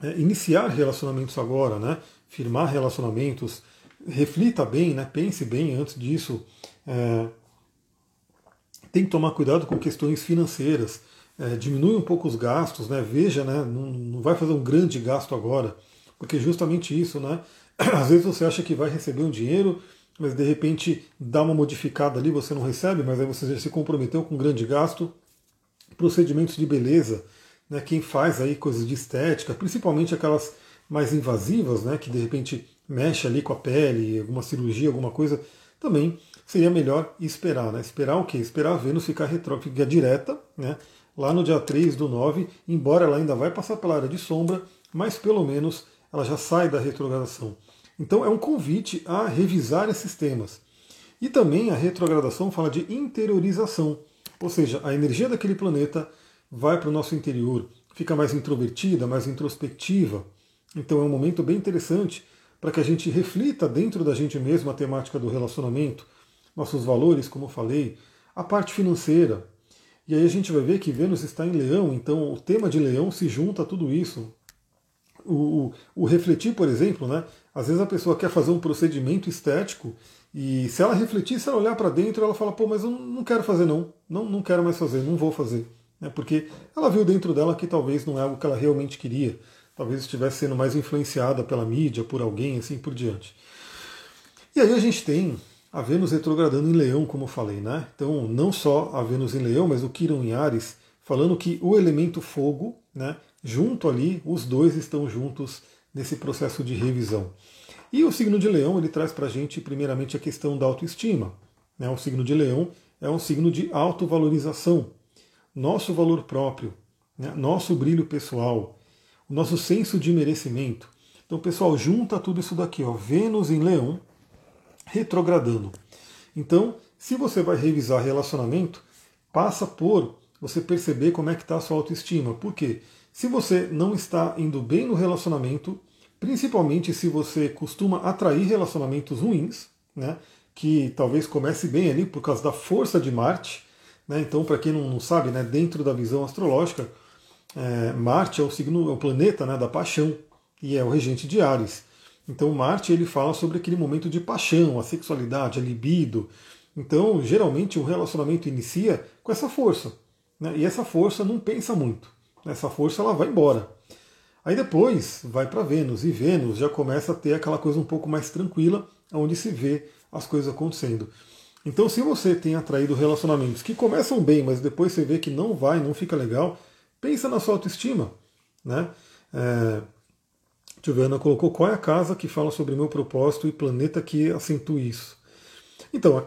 [0.02, 1.98] é, iniciar relacionamentos agora, né?
[2.28, 3.62] firmar relacionamentos,
[4.08, 5.10] reflita bem, né?
[5.12, 6.46] pense bem antes disso.
[6.88, 7.28] É,
[8.92, 11.02] tem que tomar cuidado com questões financeiras,
[11.40, 13.02] é, diminui um pouco os gastos, né?
[13.02, 13.64] veja, né?
[13.64, 15.76] Não, não vai fazer um grande gasto agora
[16.22, 17.40] porque justamente isso, né?
[17.80, 19.82] Às vezes você acha que vai receber um dinheiro,
[20.20, 23.72] mas de repente dá uma modificada ali, você não recebe, mas aí você já se
[23.72, 25.12] comprometeu com um grande gasto.
[25.98, 27.26] Procedimentos de beleza,
[27.72, 30.54] né, quem faz aí coisas de estética, principalmente aquelas
[30.90, 35.40] mais invasivas, né, que de repente mexe ali com a pele, alguma cirurgia, alguma coisa,
[35.80, 37.72] também seria melhor esperar.
[37.72, 37.80] Né?
[37.80, 38.38] Esperar o quê?
[38.38, 40.78] Esperar a Vênus ficar retrógrada direta, né?
[41.18, 44.62] lá no dia 3 do 9, embora ela ainda vai passar pela área de sombra,
[44.94, 47.56] mas pelo menos ela já sai da retrogradação.
[47.98, 50.60] Então é um convite a revisar esses temas.
[51.22, 54.00] E também a retrogradação fala de interiorização,
[54.42, 56.10] ou seja, a energia daquele planeta
[56.52, 60.26] vai para o nosso interior, fica mais introvertida, mais introspectiva.
[60.76, 62.26] Então é um momento bem interessante
[62.60, 66.06] para que a gente reflita dentro da gente mesmo a temática do relacionamento,
[66.56, 67.98] nossos valores, como eu falei,
[68.36, 69.48] a parte financeira.
[70.08, 72.80] E aí a gente vai ver que Vênus está em Leão, então o tema de
[72.80, 74.34] Leão se junta a tudo isso.
[75.24, 77.24] O, o, o refletir, por exemplo, né?
[77.54, 79.96] Às vezes a pessoa quer fazer um procedimento estético
[80.34, 83.24] e se ela refletir, se ela olhar para dentro, ela fala, pô, mas eu não
[83.24, 85.68] quero fazer não, não, não quero mais fazer, não vou fazer.
[86.02, 89.40] É porque ela viu dentro dela que talvez não é algo que ela realmente queria,
[89.76, 93.36] talvez estivesse sendo mais influenciada pela mídia, por alguém, assim por diante.
[94.56, 95.38] E aí a gente tem
[95.72, 97.88] a Vênus retrogradando em Leão, como eu falei, né?
[97.96, 101.78] Então, não só a Vênus em Leão, mas o Quirón em Ares, falando que o
[101.78, 105.62] elemento fogo, né, junto ali, os dois estão juntos
[105.94, 107.32] nesse processo de revisão.
[107.92, 111.34] E o signo de Leão, ele traz para a gente, primeiramente, a questão da autoestima.
[111.78, 111.90] Né?
[111.90, 114.92] O signo de Leão é um signo de autovalorização,
[115.54, 116.74] nosso valor próprio,
[117.18, 117.34] né?
[117.36, 118.80] nosso brilho pessoal,
[119.30, 120.90] o nosso senso de merecimento.
[121.26, 124.00] Então, pessoal, junta tudo isso daqui, ó, Vênus em Leão,
[124.86, 125.72] retrogradando.
[126.36, 128.84] Então, se você vai revisar relacionamento,
[129.32, 132.34] passa por você perceber como é que está a sua autoestima.
[132.34, 132.82] Por quê?
[133.12, 135.80] Se você não está indo bem no relacionamento,
[136.20, 140.18] principalmente se você costuma atrair relacionamentos ruins, né,
[140.54, 143.66] que talvez comece bem ali por causa da força de Marte.
[144.12, 146.86] Né, então, para quem não sabe, né, dentro da visão astrológica,
[147.56, 150.14] é, Marte é o signo, é o planeta né, da paixão
[150.62, 151.86] e é o regente de Ares.
[152.28, 156.28] Então, Marte ele fala sobre aquele momento de paixão, a sexualidade, a libido.
[156.76, 159.94] Então, geralmente, o relacionamento inicia com essa força.
[160.38, 162.10] Né, e essa força não pensa muito.
[162.46, 163.70] Essa força ela vai embora.
[164.44, 168.10] Aí depois vai para Vênus, e Vênus já começa a ter aquela coisa um pouco
[168.10, 171.08] mais tranquila, onde se vê as coisas acontecendo.
[171.66, 175.54] Então, se você tem atraído relacionamentos que começam bem, mas depois você vê que não
[175.54, 176.60] vai, não fica legal,
[177.00, 178.12] pensa na sua autoestima.
[178.66, 178.90] Né?
[179.34, 179.82] É,
[181.20, 185.18] colocou qual é a casa que fala sobre meu propósito e planeta que acentua isso.
[185.94, 186.24] Então,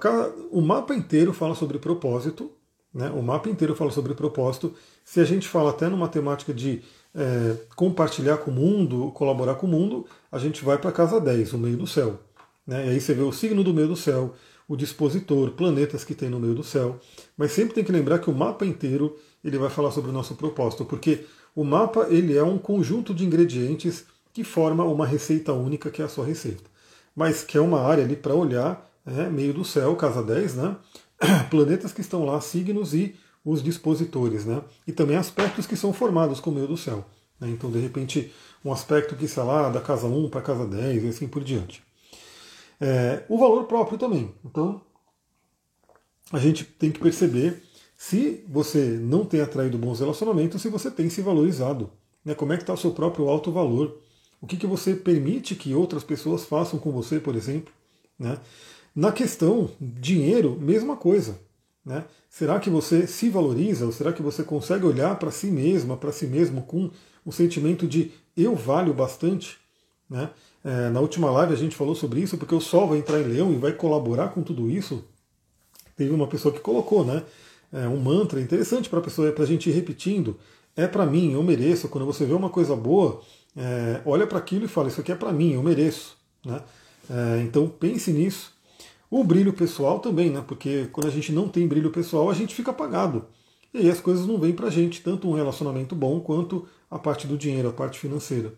[0.50, 2.50] o mapa inteiro fala sobre propósito,
[2.92, 3.10] né?
[3.10, 4.74] o mapa inteiro fala sobre propósito.
[5.04, 6.82] Se a gente fala até numa temática de
[7.14, 11.20] é, compartilhar com o mundo, colaborar com o mundo, a gente vai para a casa
[11.20, 12.20] 10, o meio do céu.
[12.66, 12.86] Né?
[12.86, 14.34] E aí você vê o signo do meio do céu,
[14.68, 16.98] o dispositor, planetas que tem no meio do céu.
[17.36, 20.34] Mas sempre tem que lembrar que o mapa inteiro ele vai falar sobre o nosso
[20.34, 21.24] propósito, porque
[21.54, 26.04] o mapa ele é um conjunto de ingredientes que forma uma receita única, que é
[26.04, 26.64] a sua receita.
[27.14, 30.76] Mas que é uma área ali para olhar, é, meio do céu, casa 10, né?
[31.50, 34.62] planetas que estão lá, signos e os dispositores, né?
[34.86, 37.04] E também aspectos que são formados com o meio do céu.
[37.38, 37.50] Né?
[37.50, 38.32] Então, de repente,
[38.64, 41.82] um aspecto que, sei lá, da casa 1 para casa 10 e assim por diante.
[42.86, 44.34] É, o valor próprio também.
[44.44, 44.82] Então,
[46.30, 47.62] a gente tem que perceber
[47.96, 51.90] se você não tem atraído bons relacionamentos, se você tem se valorizado.
[52.22, 52.34] Né?
[52.34, 53.98] Como é que está o seu próprio alto valor?
[54.38, 57.72] O que, que você permite que outras pessoas façam com você, por exemplo?
[58.18, 58.38] Né?
[58.94, 61.38] Na questão dinheiro, mesma coisa.
[61.82, 62.04] Né?
[62.28, 66.12] Será que você se valoriza ou será que você consegue olhar para si mesma, para
[66.12, 66.90] si mesmo, com
[67.24, 69.56] o sentimento de eu valho bastante?
[70.10, 70.28] Né?
[70.64, 73.24] É, na última live a gente falou sobre isso, porque o Sol vai entrar em
[73.24, 75.04] Leão e vai colaborar com tudo isso.
[75.94, 77.22] Teve uma pessoa que colocou né,
[77.72, 80.38] é, um mantra interessante para a pessoa, para a gente ir repetindo.
[80.74, 81.88] É para mim, eu mereço.
[81.88, 83.20] Quando você vê uma coisa boa,
[83.56, 86.16] é, olha para aquilo e fala: Isso aqui é para mim, eu mereço.
[86.44, 86.60] Né?
[87.10, 88.54] É, então pense nisso
[89.10, 90.42] o brilho pessoal também, né?
[90.44, 93.26] Porque quando a gente não tem brilho pessoal, a gente fica apagado.
[93.72, 97.26] E aí as coisas não vêm pra gente, tanto um relacionamento bom quanto a parte
[97.26, 98.52] do dinheiro, a parte financeira.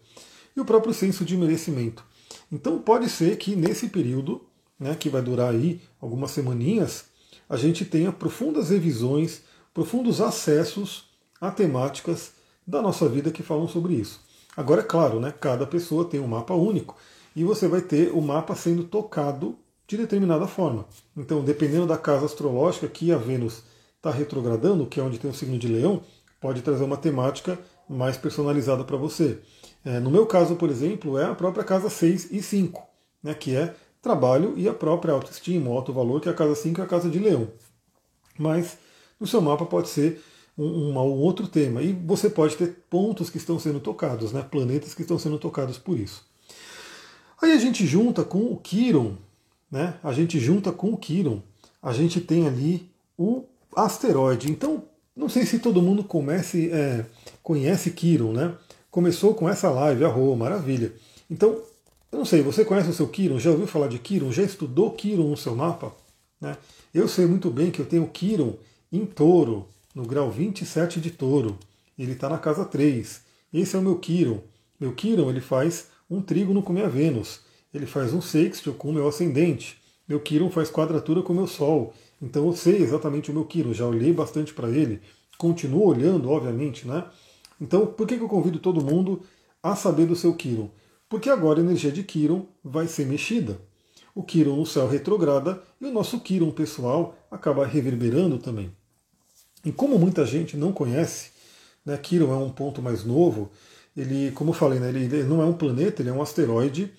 [0.57, 2.03] E o próprio senso de merecimento.
[2.51, 4.41] Então pode ser que nesse período,
[4.81, 7.05] né, que vai durar aí algumas semaninhas,
[7.49, 9.43] a gente tenha profundas revisões,
[9.75, 11.05] profundos acessos
[11.41, 12.33] a temáticas
[12.67, 14.21] da nossa vida que falam sobre isso.
[14.57, 16.97] Agora, é claro, né, cada pessoa tem um mapa único
[17.35, 20.87] e você vai ter o mapa sendo tocado de determinada forma.
[21.17, 23.63] Então, dependendo da casa astrológica que a Vênus
[23.97, 26.03] está retrogradando, que é onde tem o signo de Leão,
[26.41, 29.39] pode trazer uma temática mais personalizada para você.
[29.87, 32.83] É, no meu caso, por exemplo, é a própria casa 6 e 5,
[33.23, 33.73] né, que é
[34.03, 36.89] trabalho e a própria autoestima, o alto valor, que é a casa 5 é a
[36.89, 37.47] casa de leão.
[38.37, 38.79] Mas
[39.21, 40.21] no seu mapa pode ser
[40.59, 41.83] um, um, um, outro tema.
[41.83, 44.45] E você pode ter pontos que estão sendo tocados, né?
[44.51, 46.27] planetas que estão sendo tocados por isso.
[47.41, 49.15] Aí a gente junta com o Quiron,
[49.71, 49.95] né?
[50.03, 51.41] a gente junta com o Quiron,
[51.81, 53.45] a gente tem ali o
[53.77, 54.51] asteroide.
[54.51, 54.83] Então,
[55.15, 57.07] não sei se todo mundo comece, é,
[57.41, 58.53] conhece Quiron, né?
[58.97, 60.91] Começou com essa live, a Rô, maravilha.
[61.31, 61.61] Então,
[62.11, 63.39] eu não sei, você conhece o seu Quiron?
[63.39, 64.33] Já ouviu falar de Quiron?
[64.33, 65.95] Já estudou Quiron no seu mapa?
[66.41, 66.57] Né?
[66.95, 68.55] Eu sei muito bem que eu tenho Quiron
[68.91, 71.59] em touro, no grau 27 de touro.
[71.99, 73.21] Ele está na casa 3.
[73.53, 74.41] Esse é o meu Quiron.
[74.81, 77.41] Meu Quiron ele faz um trígono com minha Vênus.
[77.75, 79.77] Ele faz um sextil com o meu ascendente.
[80.09, 81.93] Meu Quiron faz quadratura com o meu Sol.
[82.23, 85.03] Então eu sei exatamente o meu Quiron, já olhei bastante para ele.
[85.37, 87.05] Continuo olhando, obviamente, né?
[87.61, 89.23] Então, por que, eu convido todo mundo
[89.63, 90.71] a saber do seu Quiron?
[91.09, 93.59] Porque agora a energia de Quiron vai ser mexida.
[94.15, 98.71] O Quiron no céu retrograda e o nosso Quiron pessoal acaba reverberando também.
[99.65, 101.31] E como muita gente não conhece,
[101.85, 103.51] né, Quiron é um ponto mais novo,
[103.97, 106.93] ele, como eu falei, né, ele, ele não é um planeta, ele é um asteroide,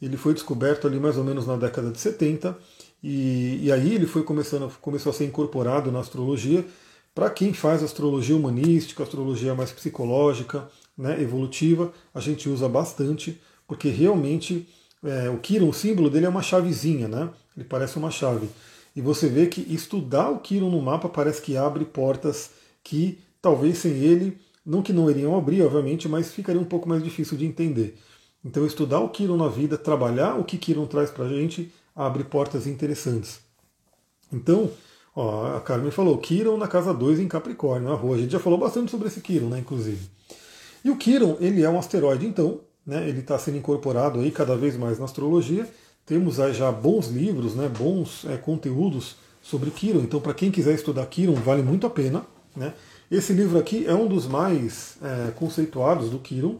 [0.00, 2.56] ele foi descoberto ali mais ou menos na década de 70,
[3.02, 6.64] e, e aí ele foi começando, começou a ser incorporado na astrologia,
[7.14, 13.88] para quem faz astrologia humanística, astrologia mais psicológica, né, evolutiva, a gente usa bastante, porque
[13.88, 14.68] realmente
[15.02, 17.30] é, o Quiron, o símbolo dele é uma chavezinha, né?
[17.56, 18.48] Ele parece uma chave.
[18.94, 22.50] E você vê que estudar o Quiron no mapa parece que abre portas
[22.84, 27.02] que talvez sem ele, não que não iriam abrir, obviamente, mas ficaria um pouco mais
[27.02, 27.98] difícil de entender.
[28.44, 32.24] Então estudar o Quiron na vida, trabalhar o que Quiron traz para a gente, abre
[32.24, 33.40] portas interessantes.
[34.32, 34.70] Então,
[35.14, 38.16] ó, a Carmen falou, Quiron na casa 2 em Capricórnio, a rua.
[38.16, 40.08] A gente já falou bastante sobre esse Quiron, né, inclusive.
[40.84, 44.56] E o Quiron, ele é um asteroide, então, né, ele está sendo incorporado aí cada
[44.56, 45.68] vez mais na astrologia,
[46.04, 50.00] temos aí já bons livros, né, bons é, conteúdos sobre Kiron.
[50.00, 52.24] Então, para quem quiser estudar Kiron, vale muito a pena.
[52.56, 52.72] Né?
[53.10, 56.58] Esse livro aqui é um dos mais é, conceituados do Kiron,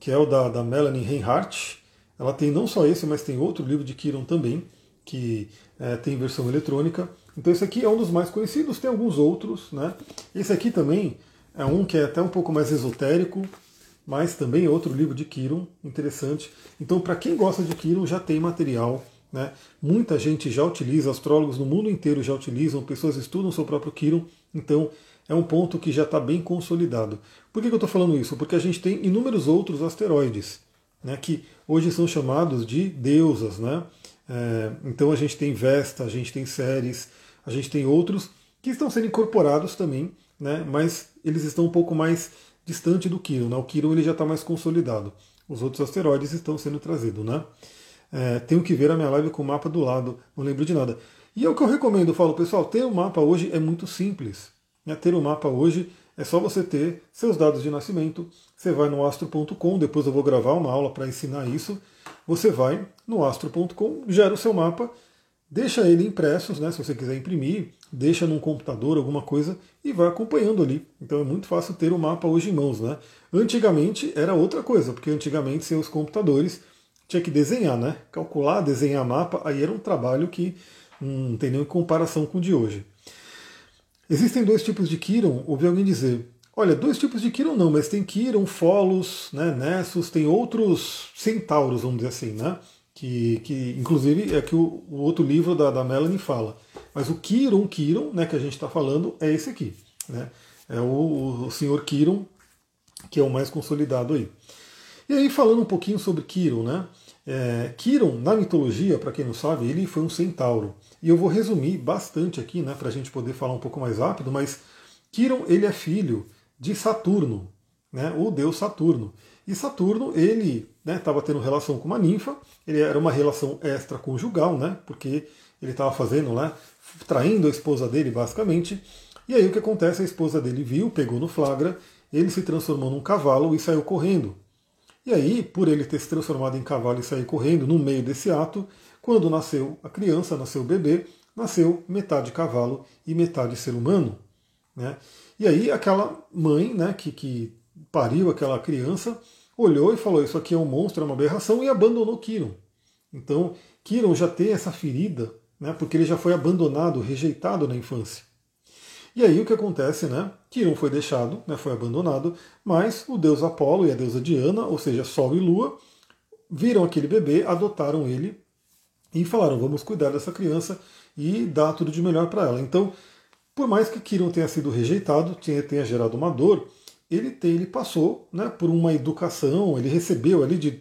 [0.00, 1.82] que é o da, da Melanie Reinhardt.
[2.18, 4.64] Ela tem não só esse, mas tem outro livro de Kiron também,
[5.04, 7.08] que é, tem versão eletrônica.
[7.38, 9.70] Então, esse aqui é um dos mais conhecidos, tem alguns outros.
[9.70, 9.94] Né?
[10.34, 11.16] Esse aqui também
[11.56, 13.46] é um que é até um pouco mais esotérico,
[14.04, 16.50] mas também é outro livro de Kiron, interessante.
[16.80, 19.04] Então, para quem gosta de Kiron, já tem material.
[19.32, 19.52] Né?
[19.80, 24.24] Muita gente já utiliza, astrólogos no mundo inteiro já utilizam, pessoas estudam seu próprio Kiron,
[24.52, 24.90] então
[25.28, 27.20] é um ponto que já está bem consolidado.
[27.52, 28.36] Por que, que eu estou falando isso?
[28.36, 30.60] Porque a gente tem inúmeros outros asteroides,
[31.04, 33.58] né, que hoje são chamados de deusas.
[33.58, 33.84] Né?
[34.28, 37.10] É, então a gente tem Vesta, a gente tem Ceres,
[37.48, 38.30] a gente tem outros
[38.60, 42.30] que estão sendo incorporados também, né, mas eles estão um pouco mais
[42.64, 43.48] distante do Quiron.
[43.48, 43.56] Né?
[43.56, 45.12] O Quiron ele já está mais consolidado.
[45.48, 47.24] Os outros asteroides estão sendo trazidos.
[47.24, 47.42] Né?
[48.12, 50.74] É, tenho que ver a minha live com o mapa do lado, não lembro de
[50.74, 50.98] nada.
[51.34, 53.86] E é o que eu recomendo, eu falo, pessoal, ter um mapa hoje é muito
[53.86, 54.50] simples.
[54.84, 54.94] Né?
[54.94, 59.06] Ter um mapa hoje é só você ter seus dados de nascimento, você vai no
[59.06, 61.80] astro.com, depois eu vou gravar uma aula para ensinar isso.
[62.26, 64.90] Você vai no astro.com, gera o seu mapa,
[65.50, 70.08] deixa ele impressos, né, se você quiser imprimir, deixa num computador, alguma coisa, e vai
[70.08, 70.86] acompanhando ali.
[71.00, 72.80] Então é muito fácil ter o mapa hoje em mãos.
[72.80, 72.98] Né?
[73.32, 76.60] Antigamente era outra coisa, porque antigamente sem os computadores
[77.06, 77.96] tinha que desenhar, né?
[78.12, 80.54] Calcular, desenhar mapa, aí era um trabalho que
[81.00, 82.84] não tem nenhuma comparação com o de hoje.
[84.10, 86.28] Existem dois tipos de Kiron, ouvi alguém dizer.
[86.54, 91.82] Olha, dois tipos de Kiron não, mas tem Kiron, Folos, né, Nessus, tem outros centauros,
[91.82, 92.58] vamos dizer assim, né?
[92.98, 96.56] Que, que inclusive é que o, o outro livro da, da Melanie fala.
[96.92, 99.72] Mas o Kiron, Kiron, né, que a gente está falando, é esse aqui.
[100.08, 100.28] Né?
[100.68, 102.26] É o, o senhor Kiron,
[103.08, 104.28] que é o mais consolidado aí.
[105.08, 106.88] E aí, falando um pouquinho sobre Kiron, né?
[107.24, 110.74] É, Kiron, na mitologia, para quem não sabe, ele foi um centauro.
[111.00, 113.98] E eu vou resumir bastante aqui, né, para a gente poder falar um pouco mais
[113.98, 114.58] rápido, mas
[115.12, 116.26] Kiron, ele é filho
[116.58, 117.48] de Saturno,
[117.92, 119.14] né, o deus Saturno.
[119.46, 124.56] E Saturno, ele estava né, tendo relação com uma ninfa, ele era uma relação extraconjugal,
[124.56, 125.28] né, porque
[125.60, 126.52] ele estava fazendo, né,
[127.06, 128.82] traindo a esposa dele, basicamente.
[129.28, 130.02] E aí o que acontece?
[130.02, 131.78] A esposa dele viu, pegou no flagra,
[132.12, 134.36] ele se transformou num cavalo e saiu correndo.
[135.04, 138.30] E aí, por ele ter se transformado em cavalo e sair correndo no meio desse
[138.30, 138.66] ato,
[139.00, 144.18] quando nasceu a criança, nasceu o bebê, nasceu metade cavalo e metade ser humano.
[144.76, 144.96] Né?
[145.38, 147.56] E aí aquela mãe né, que, que
[147.90, 149.18] pariu aquela criança
[149.58, 152.52] olhou e falou: Isso aqui é um monstro, é uma aberração, e abandonou Kiron.
[153.12, 158.24] Então, Kiron já tem essa ferida né, porque ele já foi abandonado, rejeitado na infância.
[159.16, 160.30] E aí o que acontece, né?
[160.48, 164.78] Quirón foi deixado, né, foi abandonado, mas o deus Apolo e a deusa Diana, ou
[164.78, 165.76] seja, Sol e Lua,
[166.48, 168.40] viram aquele bebê, adotaram ele
[169.12, 170.78] e falaram: vamos cuidar dessa criança
[171.16, 172.60] e dar tudo de melhor para ela.
[172.60, 172.92] Então,
[173.54, 176.68] por mais que Kiron tenha sido rejeitado, tenha, tenha gerado uma dor,
[177.10, 180.80] ele, ele passou né, por uma educação, ele recebeu ali de,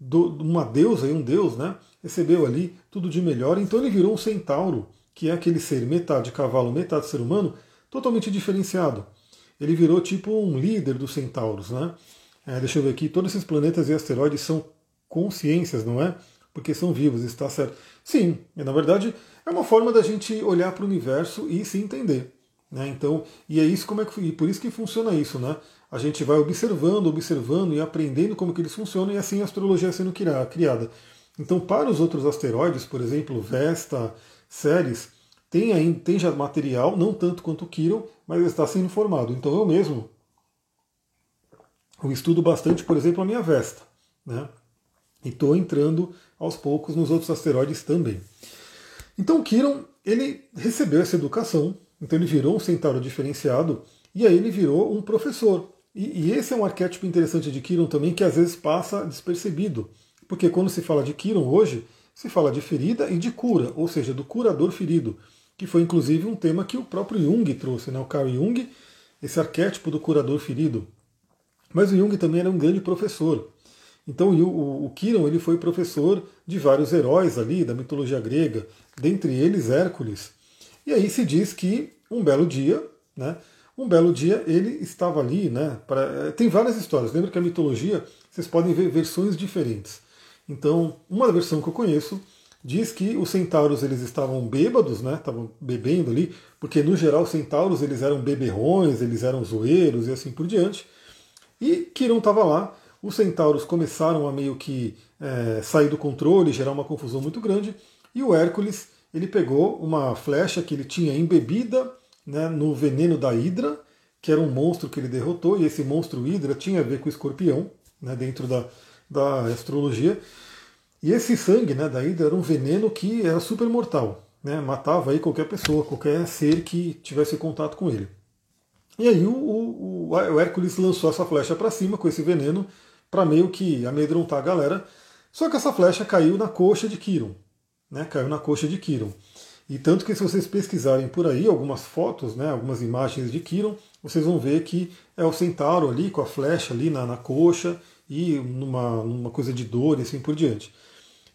[0.00, 4.14] de uma deusa e um deus, né, recebeu ali tudo de melhor, então ele virou
[4.14, 7.54] um centauro, que é aquele ser metade cavalo, metade ser humano,
[7.90, 9.06] totalmente diferenciado.
[9.60, 11.70] Ele virou tipo um líder dos centauros.
[11.70, 11.92] Né?
[12.46, 14.64] É, deixa eu ver aqui, todos esses planetas e asteroides são
[15.08, 16.14] consciências, não é?
[16.54, 17.76] Porque são vivos, está certo.
[18.04, 19.14] Sim, na verdade
[19.44, 22.37] é uma forma da gente olhar para o universo e se entender.
[22.70, 22.88] Né?
[22.88, 25.56] Então, e é isso como é que e por isso que funciona isso, né?
[25.90, 29.90] A gente vai observando, observando e aprendendo como que eles funcionam e assim a astrologia
[29.90, 30.90] sendo criada.
[31.38, 34.14] Então, para os outros asteroides, por exemplo, Vesta,
[34.48, 35.10] Ceres,
[35.50, 39.32] tem, ainda, tem já material, não tanto quanto o Quirón, mas está sendo formado.
[39.32, 40.10] Então eu mesmo
[42.02, 43.82] eu estudo bastante, por exemplo, a minha Vesta.
[44.24, 44.48] Né?
[45.24, 48.20] E estou entrando aos poucos nos outros asteroides também.
[49.18, 53.82] Então Quirón, ele recebeu essa educação, então ele virou um centauro diferenciado,
[54.14, 55.72] e aí ele virou um professor.
[55.94, 59.90] E, e esse é um arquétipo interessante de Quirón também, que às vezes passa despercebido.
[60.26, 61.84] Porque quando se fala de Quirón hoje,
[62.14, 65.16] se fala de ferida e de cura, ou seja, do curador ferido,
[65.56, 67.98] que foi inclusive um tema que o próprio Jung trouxe, né?
[67.98, 68.68] o Carl Jung,
[69.22, 70.86] esse arquétipo do curador ferido.
[71.72, 73.52] Mas o Jung também era um grande professor.
[74.06, 79.34] Então o, o Kiron ele foi professor de vários heróis ali da mitologia grega, dentre
[79.34, 80.32] eles Hércules.
[80.88, 82.82] E aí se diz que um belo dia,
[83.14, 83.36] né,
[83.76, 87.12] um belo dia ele estava ali, né, pra, tem várias histórias.
[87.12, 90.00] Lembra que a mitologia vocês podem ver versões diferentes.
[90.48, 92.18] Então, uma versão que eu conheço
[92.64, 95.16] diz que os centauros eles estavam bêbados, né?
[95.16, 100.12] Estavam bebendo ali, porque no geral os centauros eles eram beberrões, eles eram zoeiros e
[100.12, 100.86] assim por diante.
[101.60, 106.72] E Quirón estava lá, os centauros começaram a meio que é, sair do controle, gerar
[106.72, 107.74] uma confusão muito grande,
[108.14, 111.92] e o Hércules ele pegou uma flecha que ele tinha embebida
[112.26, 113.80] né, no veneno da Hidra,
[114.20, 117.06] que era um monstro que ele derrotou, e esse monstro Hidra tinha a ver com
[117.06, 118.66] o escorpião, né, dentro da,
[119.08, 120.20] da astrologia.
[121.02, 125.12] E esse sangue né, da Hidra era um veneno que era super mortal, né, matava
[125.12, 128.08] aí qualquer pessoa, qualquer ser que tivesse contato com ele.
[128.98, 132.66] E aí o, o, o Hércules lançou essa flecha para cima com esse veneno
[133.10, 134.84] para meio que amedrontar a galera.
[135.30, 137.34] Só que essa flecha caiu na coxa de Kiron,
[137.90, 139.12] né, caiu na coxa de Kiron.
[139.68, 143.76] E tanto que se vocês pesquisarem por aí algumas fotos, né, algumas imagens de Kiron,
[144.02, 147.80] vocês vão ver que é o centauro ali com a flecha ali na, na coxa
[148.08, 150.72] e numa, numa coisa de dor e assim por diante.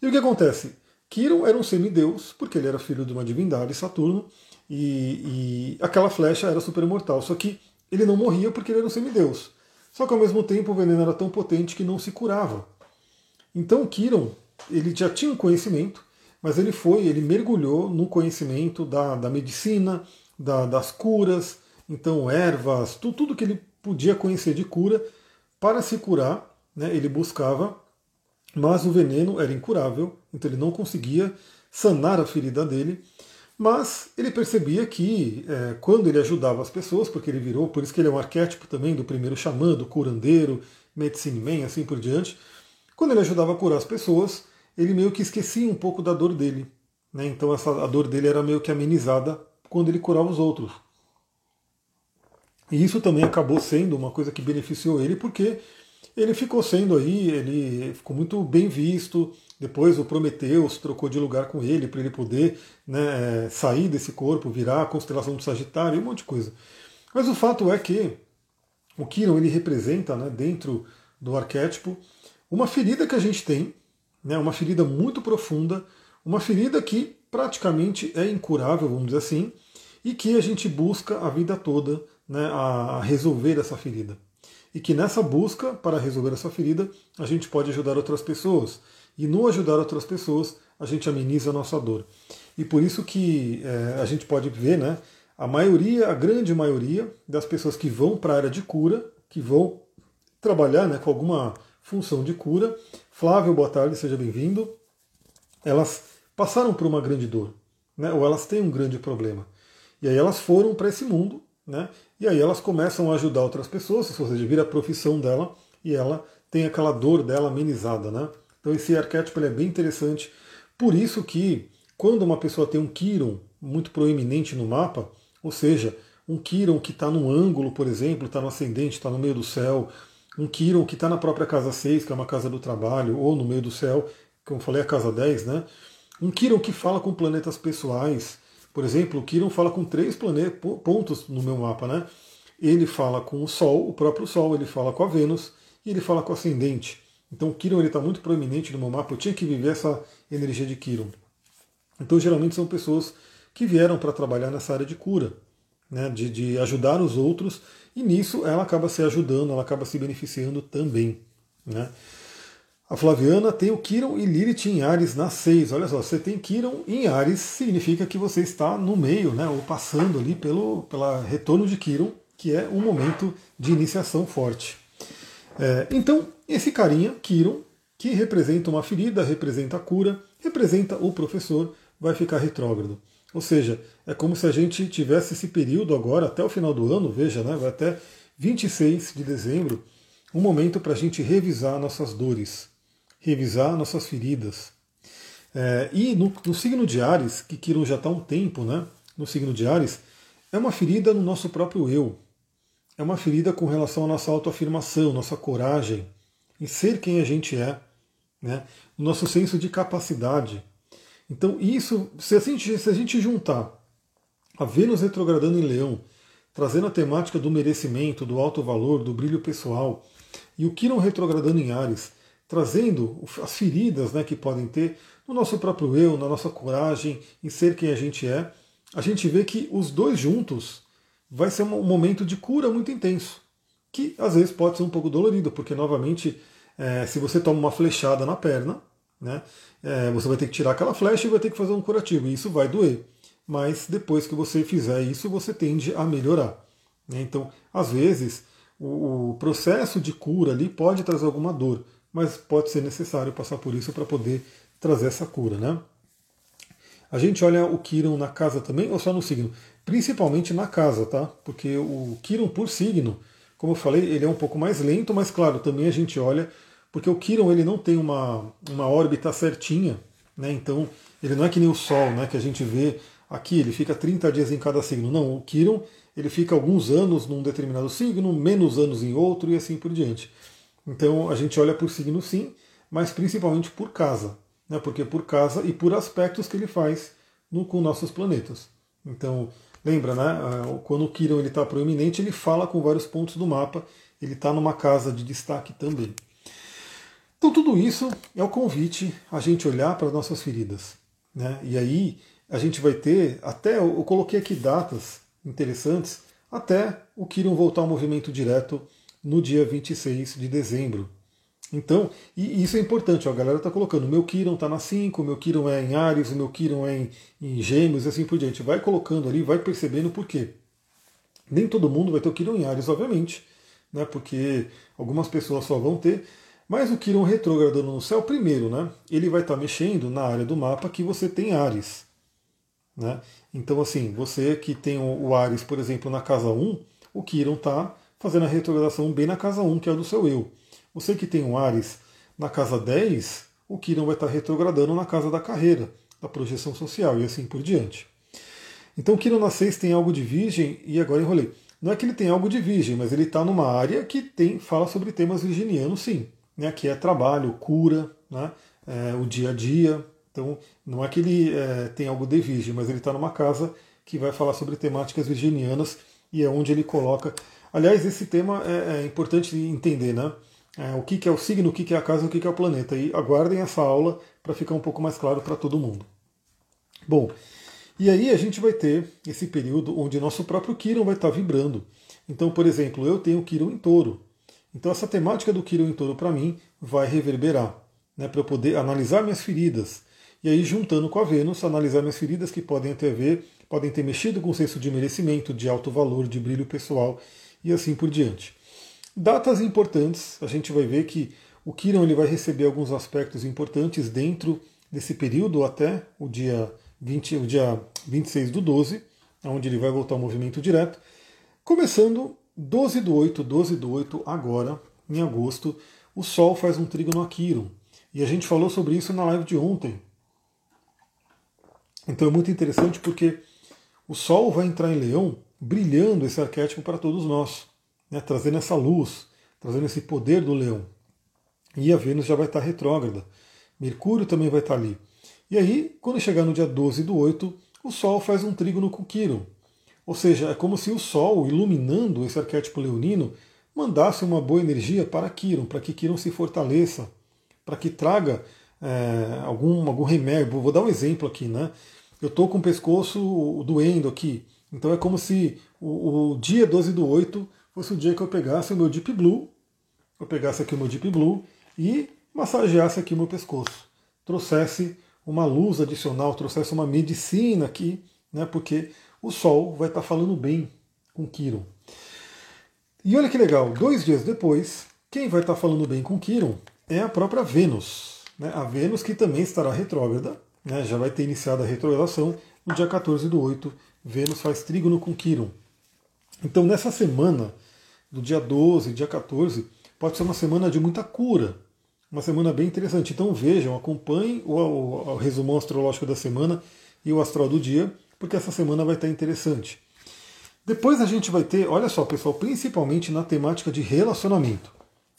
[0.02, 0.72] E o que acontece?
[1.08, 4.26] Quiron era um semideus, porque ele era filho de uma divindade, Saturno,
[4.68, 7.22] e, e aquela flecha era super mortal.
[7.22, 9.50] Só que ele não morria porque ele era um semideus.
[9.92, 12.66] Só que ao mesmo tempo o veneno era tão potente que não se curava.
[13.54, 14.32] Então Quiron,
[14.68, 16.04] ele já tinha um conhecimento,
[16.44, 20.02] mas ele foi, ele mergulhou no conhecimento da, da medicina,
[20.38, 25.02] da, das curas, então ervas, tudo, tudo que ele podia conhecer de cura
[25.58, 27.78] para se curar né, ele buscava,
[28.54, 31.32] mas o veneno era incurável, então ele não conseguia
[31.70, 33.02] sanar a ferida dele.
[33.56, 37.94] Mas ele percebia que é, quando ele ajudava as pessoas, porque ele virou, por isso
[37.94, 40.60] que ele é um arquétipo também do primeiro xamã, do curandeiro,
[40.94, 42.36] medicine man, assim por diante,
[42.94, 44.44] quando ele ajudava a curar as pessoas,
[44.76, 46.66] ele meio que esquecia um pouco da dor dele.
[47.12, 47.26] Né?
[47.26, 50.72] Então essa, a dor dele era meio que amenizada quando ele curava os outros.
[52.70, 55.60] E isso também acabou sendo uma coisa que beneficiou ele, porque
[56.16, 59.32] ele ficou sendo aí, ele ficou muito bem visto.
[59.60, 64.50] Depois o Prometeus trocou de lugar com ele para ele poder né, sair desse corpo,
[64.50, 66.52] virar a constelação do Sagitário, um monte de coisa.
[67.14, 68.16] Mas o fato é que
[68.96, 70.84] o Kiron ele representa, né, dentro
[71.20, 71.96] do arquétipo,
[72.50, 73.74] uma ferida que a gente tem,
[74.24, 75.84] né, uma ferida muito profunda,
[76.24, 79.52] uma ferida que praticamente é incurável, vamos dizer assim,
[80.04, 84.16] e que a gente busca a vida toda né, a resolver essa ferida
[84.74, 88.80] e que nessa busca para resolver essa ferida a gente pode ajudar outras pessoas.
[89.16, 92.04] E no ajudar outras pessoas a gente ameniza a nossa dor.
[92.58, 94.98] E por isso que é, a gente pode ver, né,
[95.38, 99.40] a maioria, a grande maioria das pessoas que vão para a área de cura, que
[99.40, 99.80] vão
[100.40, 102.76] trabalhar né, com alguma função de cura.
[103.16, 104.76] Flávio, boa tarde, seja bem-vindo.
[105.64, 106.02] Elas
[106.34, 107.54] passaram por uma grande dor,
[107.96, 109.46] né, ou elas têm um grande problema.
[110.02, 111.88] E aí elas foram para esse mundo né?
[112.20, 115.54] E aí elas começam a ajudar outras pessoas, ou seja, vira a profissão dela
[115.84, 118.10] e ela tem aquela dor dela amenizada.
[118.10, 118.28] Né?
[118.60, 120.30] Então esse arquétipo é bem interessante.
[120.76, 125.08] Por isso que quando uma pessoa tem um Kiron muito proeminente no mapa,
[125.42, 125.96] ou seja,
[126.28, 129.44] um Kiron que está num ângulo, por exemplo, está no ascendente, está no meio do
[129.44, 129.88] céu,
[130.38, 133.36] um Kiron que está na própria casa 6, que é uma casa do trabalho, ou
[133.36, 134.08] no meio do céu,
[134.44, 135.64] como falei, a casa 10, né?
[136.20, 138.38] Um Kiron que fala com planetas pessoais,
[138.74, 142.06] por exemplo, o Kiron fala com três planetas, pontos no meu mapa, né?
[142.60, 145.52] Ele fala com o Sol, o próprio Sol, ele fala com a Vênus
[145.86, 147.00] e ele fala com o ascendente.
[147.32, 150.66] Então o Kiron está muito proeminente no meu mapa, eu tinha que viver essa energia
[150.66, 151.06] de Kiron.
[152.00, 153.14] Então geralmente são pessoas
[153.52, 155.32] que vieram para trabalhar nessa área de cura,
[155.90, 157.60] né, de, de ajudar os outros,
[157.94, 161.18] e nisso ela acaba se ajudando, ela acaba se beneficiando também.
[161.64, 161.88] Né.
[162.88, 165.72] A Flaviana tem o Kiron e Lilith em Ares na 6.
[165.72, 169.58] Olha só, você tem Kiron em Ares, significa que você está no meio, né, ou
[169.58, 174.76] passando ali pelo pela retorno de Kiron, que é um momento de iniciação forte.
[175.58, 177.60] É, então, esse carinha, Kiron,
[177.96, 183.00] que representa uma ferida, representa a cura, representa o professor, vai ficar retrógrado.
[183.34, 186.94] Ou seja, é como se a gente tivesse esse período agora, até o final do
[186.94, 187.98] ano, veja, né, vai até
[188.38, 189.84] 26 de dezembro,
[190.32, 192.68] um momento para a gente revisar nossas dores,
[193.18, 194.72] revisar nossas feridas.
[195.52, 198.86] É, e no, no, signo de Ares, que Quirón já está há um tempo, né,
[199.18, 199.98] no signo de Ares,
[200.52, 202.16] é uma ferida no nosso próprio eu.
[202.96, 206.06] É uma ferida com relação à nossa autoafirmação, nossa coragem,
[206.60, 207.80] em ser quem a gente é,
[208.40, 208.64] né,
[208.96, 210.62] no nosso senso de capacidade.
[211.28, 213.72] Então, isso, se a gente, se a gente juntar
[214.58, 216.00] a Vênus retrogradando em Leão,
[216.52, 220.04] trazendo a temática do merecimento, do alto valor, do brilho pessoal,
[220.56, 222.12] e o Quirón retrogradando em Ares,
[222.46, 227.48] trazendo as feridas né, que podem ter no nosso próprio eu, na nossa coragem, em
[227.48, 228.52] ser quem a gente é,
[228.94, 230.82] a gente vê que os dois juntos
[231.28, 233.40] vai ser um momento de cura muito intenso,
[233.90, 236.40] que às vezes pode ser um pouco dolorido, porque novamente,
[236.78, 238.80] é, se você toma uma flechada na perna,
[239.24, 239.42] né?
[239.82, 242.26] É, você vai ter que tirar aquela flecha e vai ter que fazer um curativo,
[242.26, 243.00] e isso vai doer.
[243.46, 246.64] Mas depois que você fizer isso, você tende a melhorar.
[247.08, 247.20] Né?
[247.20, 248.44] Então, às vezes,
[248.78, 253.58] o, o processo de cura ali pode trazer alguma dor, mas pode ser necessário passar
[253.58, 254.44] por isso para poder
[254.78, 255.56] trazer essa cura.
[255.56, 255.78] Né?
[257.10, 259.52] A gente olha o Kiron na casa também, ou só no signo?
[259.84, 261.26] Principalmente na casa, tá?
[261.44, 263.20] Porque o Kiron por signo,
[263.58, 266.50] como eu falei, ele é um pouco mais lento, mas claro, também a gente olha
[266.94, 269.98] porque o Quirón ele não tem uma, uma órbita certinha,
[270.36, 270.52] né?
[270.52, 270.88] então
[271.20, 272.28] ele não é que nem o Sol, né?
[272.28, 275.10] que a gente vê aqui, ele fica 30 dias em cada signo.
[275.10, 275.80] Não, o Quirón
[276.16, 280.30] ele fica alguns anos num determinado signo, menos anos em outro e assim por diante.
[280.86, 282.54] Então a gente olha por signo sim,
[282.88, 284.38] mas principalmente por casa,
[284.70, 284.78] né?
[284.78, 287.10] porque por casa e por aspectos que ele faz
[287.50, 288.68] no, com nossos planetas.
[289.04, 289.48] Então,
[289.84, 290.22] lembra, né?
[290.22, 293.84] Ah, quando o Quirón está proeminente, ele fala com vários pontos do mapa,
[294.22, 296.14] ele está numa casa de destaque também.
[297.44, 300.94] Então, tudo isso é o convite a gente olhar para as nossas feridas.
[301.34, 301.60] Né?
[301.62, 302.18] E aí
[302.48, 307.86] a gente vai ter, até eu coloquei aqui datas interessantes, até o Quirón voltar ao
[307.86, 308.80] movimento direto
[309.22, 311.06] no dia 26 de dezembro.
[311.70, 315.22] Então, e isso é importante, ó, a galera está colocando, meu Quirón está na 5,
[315.22, 317.10] meu Quirón é em Ares, meu Quirón é em,
[317.42, 318.62] em Gêmeos e assim por diante.
[318.62, 320.54] Vai colocando ali, vai percebendo por quê.
[321.50, 323.44] Nem todo mundo vai ter o Quirón em Ares, obviamente,
[323.92, 326.24] né, porque algumas pessoas só vão ter,
[326.68, 330.44] mas o Quirón retrogradando no céu, primeiro, né, ele vai estar tá mexendo na área
[330.44, 332.06] do mapa que você tem Ares.
[332.96, 333.20] Né?
[333.52, 336.80] Então, assim, você que tem o Ares, por exemplo, na casa 1,
[337.12, 340.26] o Quirón está fazendo a retrogradação bem na casa 1, que é a do seu
[340.26, 340.50] eu.
[340.94, 341.98] Você que tem o Ares
[342.38, 345.90] na casa 10, o Quirón vai estar tá retrogradando na casa da carreira,
[346.20, 348.06] da projeção social e assim por diante.
[348.96, 351.52] Então, o Quirón na 6 tem algo de virgem, e agora enrolei.
[351.82, 354.58] Não é que ele tem algo de virgem, mas ele está numa área que tem
[354.58, 358.50] fala sobre temas virginianos, sim né, que é trabalho, cura, né,
[358.86, 360.04] é, o dia a dia.
[360.30, 363.72] Então, não é que ele é, tem algo de virgem, mas ele está numa casa
[364.04, 365.98] que vai falar sobre temáticas virginianas
[366.32, 367.34] e é onde ele coloca.
[367.72, 370.32] Aliás, esse tema é, é importante entender, né?
[370.76, 372.40] É, o que, que, é o signo, o que, que é a casa, o que,
[372.40, 372.96] que é o planeta.
[372.96, 376.04] E aguardem essa aula para ficar um pouco mais claro para todo mundo.
[377.06, 377.30] Bom,
[377.98, 381.34] e aí a gente vai ter esse período onde nosso próprio Kiron vai estar tá
[381.34, 381.86] vibrando.
[382.28, 384.20] Então, por exemplo, eu tenho Kiron em touro.
[384.74, 387.78] Então essa temática do Quirón em todo para mim vai reverberar,
[388.16, 390.02] né, para eu poder analisar minhas feridas.
[390.42, 394.02] E aí juntando com a Vênus, analisar minhas feridas que podem ter ver, podem ter
[394.02, 397.20] mexido com o senso de merecimento, de alto valor, de brilho pessoal
[397.62, 398.54] e assim por diante.
[399.16, 401.32] Datas importantes, a gente vai ver que
[401.64, 404.60] o Quirón ele vai receber alguns aspectos importantes dentro
[404.90, 406.70] desse período até o dia
[407.00, 409.02] 20, o dia 26 do 12,
[409.44, 411.00] onde ele vai voltar ao movimento direto,
[411.62, 415.76] começando 12 do 8, 12 do 8, agora, em agosto,
[416.14, 417.68] o Sol faz um trígono a Quiron.
[418.12, 420.00] E a gente falou sobre isso na live de ontem.
[422.06, 423.40] Então é muito interessante porque
[424.06, 427.66] o Sol vai entrar em Leão brilhando esse arquétipo para todos nós,
[428.10, 429.26] né, trazendo essa luz,
[429.58, 430.86] trazendo esse poder do Leão.
[431.76, 433.24] E a Vênus já vai estar retrógrada.
[433.80, 434.96] Mercúrio também vai estar ali.
[435.50, 437.52] E aí, quando chegar no dia 12 do 8,
[437.82, 439.44] o Sol faz um trígono com Quiron.
[440.06, 443.32] Ou seja, é como se o Sol, iluminando esse arquétipo leonino,
[443.74, 447.10] mandasse uma boa energia para Quiron, para que Quiron se fortaleça,
[447.64, 448.44] para que traga
[448.80, 450.60] é, algum, algum remédio.
[450.60, 451.70] Vou dar um exemplo aqui, né?
[452.20, 454.44] Eu estou com o pescoço doendo aqui.
[454.72, 458.28] Então é como se o, o, dia 12 do 8 fosse o dia que eu
[458.28, 459.48] pegasse o meu Deep Blue,
[460.18, 461.44] eu pegasse aqui o meu Deep Blue
[461.78, 463.88] e massageasse aqui o meu pescoço.
[464.24, 464.96] Trouxesse
[465.26, 468.44] uma luz adicional, trouxesse uma medicina aqui, né?
[468.46, 468.90] Porque
[469.24, 470.68] o Sol vai estar falando bem
[471.14, 471.62] com Quiron.
[473.02, 476.56] E olha que legal, dois dias depois, quem vai estar falando bem com Quiron
[476.86, 478.20] é a própria Vênus.
[478.38, 478.52] Né?
[478.54, 480.84] A Vênus que também estará retrógrada, né?
[480.84, 483.72] já vai ter iniciado a retrogradação no dia 14 do 8,
[484.04, 485.48] Vênus faz trígono com Quiron.
[486.44, 487.54] Então nessa semana,
[488.12, 489.66] do dia 12, dia 14,
[489.98, 491.56] pode ser uma semana de muita cura,
[492.12, 493.14] uma semana bem interessante.
[493.14, 496.62] Então vejam, acompanhem o, o, o resumão astrológico da semana
[497.02, 499.78] e o astral do dia, porque essa semana vai estar interessante.
[500.66, 504.72] Depois a gente vai ter, olha só pessoal, principalmente na temática de relacionamento.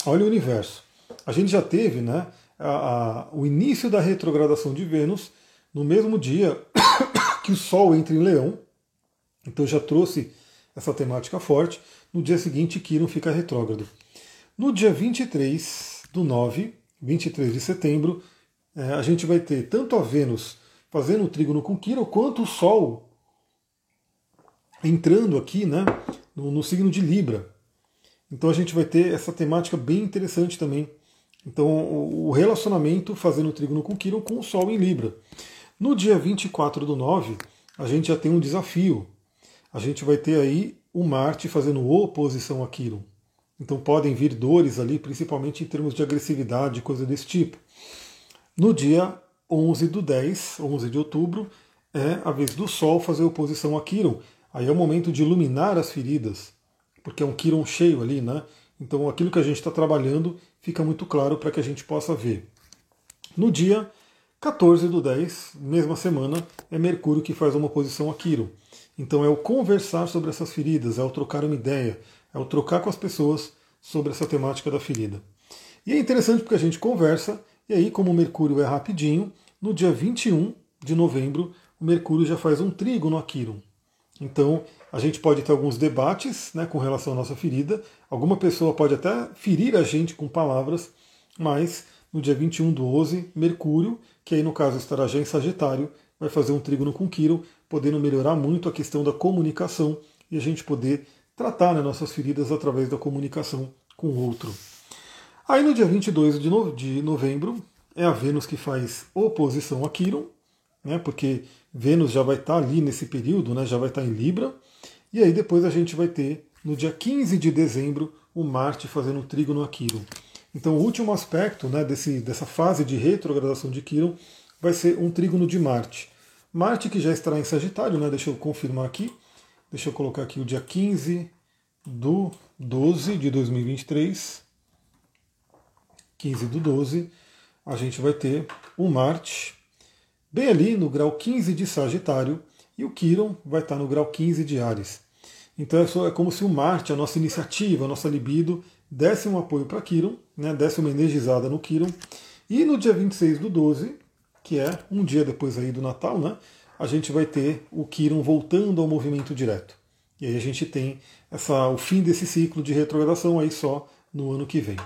[0.05, 0.83] Olha o universo.
[1.25, 2.25] A gente já teve né,
[2.57, 5.31] a, a, o início da retrogradação de Vênus
[5.73, 6.59] no mesmo dia
[7.43, 8.57] que o Sol entra em Leão.
[9.45, 10.31] Então já trouxe
[10.75, 11.79] essa temática forte.
[12.11, 13.87] No dia seguinte, Quiron fica retrógrado.
[14.57, 18.23] No dia 23 do 9, 23 de setembro,
[18.75, 20.57] é, a gente vai ter tanto a Vênus
[20.95, 23.09] fazendo o trígono com Quiron, quanto o Sol
[24.81, 25.83] entrando aqui né,
[26.33, 27.53] no, no signo de Libra.
[28.31, 30.89] Então a gente vai ter essa temática bem interessante também.
[31.45, 35.13] Então o relacionamento fazendo o trígono com Quiron com o Sol em Libra.
[35.77, 37.39] No dia 24 do 9,
[37.77, 39.05] a gente já tem um desafio.
[39.73, 43.03] A gente vai ter aí o Marte fazendo oposição a Quiron.
[43.59, 47.57] Então podem vir dores ali, principalmente em termos de agressividade, coisa desse tipo.
[48.57, 51.49] No dia 11 do 10, 11 de outubro,
[51.93, 54.19] é a vez do Sol fazer oposição a Quiron.
[54.53, 56.53] Aí é o momento de iluminar as feridas,
[57.03, 58.43] porque é um Quiron cheio ali, né?
[58.79, 62.13] Então aquilo que a gente está trabalhando fica muito claro para que a gente possa
[62.13, 62.49] ver.
[63.35, 63.89] No dia
[64.41, 68.47] 14 do 10, mesma semana, é Mercúrio que faz uma oposição a Quiron.
[68.97, 71.99] Então é o conversar sobre essas feridas, é o trocar uma ideia,
[72.33, 75.21] é o trocar com as pessoas sobre essa temática da ferida.
[75.85, 79.73] E é interessante porque a gente conversa, e aí, como o Mercúrio é rapidinho, no
[79.73, 80.53] dia 21
[80.83, 83.59] de novembro, o Mercúrio já faz um trígono a Quiron.
[84.21, 87.81] Então, a gente pode ter alguns debates né, com relação à nossa ferida.
[88.09, 90.91] Alguma pessoa pode até ferir a gente com palavras,
[91.37, 95.91] mas no dia 21 do 11, Mercúrio, que aí no caso estará já em Sagitário,
[96.19, 99.99] vai fazer um trígono com Quiron, podendo melhorar muito a questão da comunicação
[100.31, 104.53] e a gente poder tratar né, nossas feridas através da comunicação com o outro.
[105.47, 107.63] Aí no dia 22 de, no, de novembro
[107.95, 110.25] é a Vênus que faz oposição a Quiron,
[110.83, 114.55] né, porque Vênus já vai estar ali nesse período, né, já vai estar em Libra,
[115.13, 119.21] e aí depois a gente vai ter no dia 15 de dezembro o Marte fazendo
[119.21, 120.01] trígono a Quiron.
[120.53, 124.15] Então o último aspecto né, desse, dessa fase de retrogradação de Quiron
[124.59, 126.09] vai ser um trígono de Marte.
[126.51, 129.13] Marte que já estará em Sagitário, né, deixa eu confirmar aqui,
[129.71, 131.29] deixa eu colocar aqui o dia 15
[131.85, 134.44] do 12 de 2023.
[136.17, 137.09] 15 do 12,
[137.65, 138.45] a gente vai ter
[138.77, 139.53] o Marte
[140.31, 142.41] bem ali no grau 15 de Sagitário
[142.77, 145.01] e o Quiron vai estar no grau 15 de Ares.
[145.57, 149.65] Então é como se o Marte, a nossa iniciativa, a nossa libido, desse um apoio
[149.65, 151.87] para Quiron, né, desse uma energizada no Quiron.
[152.49, 153.95] E no dia 26 do 12,
[154.43, 156.37] que é um dia depois aí do Natal, né,
[156.77, 159.75] a gente vai ter o Quiron voltando ao movimento direto.
[160.19, 160.99] E aí a gente tem
[161.31, 164.77] essa, o fim desse ciclo de retrogradação aí só no ano que vem.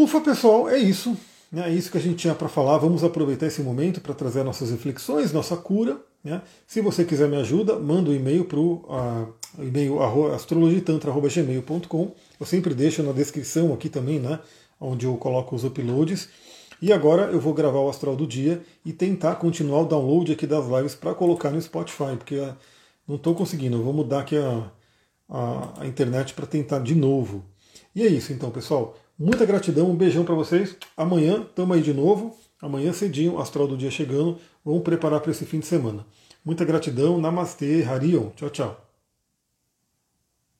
[0.00, 1.14] Ufa, pessoal, é isso.
[1.54, 2.78] É isso que a gente tinha para falar.
[2.78, 6.00] Vamos aproveitar esse momento para trazer nossas reflexões, nossa cura.
[6.24, 6.40] Né?
[6.66, 10.00] Se você quiser me ajuda, manda um e-mail para o uh, e-mail
[10.32, 12.12] astrologitantra.gmail.com.
[12.40, 14.38] Eu sempre deixo na descrição aqui também, né,
[14.80, 16.30] onde eu coloco os uploads.
[16.80, 20.46] E agora eu vou gravar o astral do dia e tentar continuar o download aqui
[20.46, 22.56] das lives para colocar no Spotify, porque uh,
[23.06, 23.76] não estou conseguindo.
[23.76, 24.72] Eu vou mudar aqui a,
[25.28, 27.44] a, a internet para tentar de novo.
[27.94, 28.96] E é isso então, pessoal.
[29.20, 30.74] Muita gratidão, um beijão para vocês.
[30.96, 32.34] Amanhã estamos aí de novo.
[32.58, 34.38] Amanhã cedinho, astral do dia chegando.
[34.64, 36.06] Vamos preparar para esse fim de semana.
[36.42, 37.20] Muita gratidão.
[37.20, 38.30] Namastê, Harion.
[38.30, 38.89] Tchau, tchau.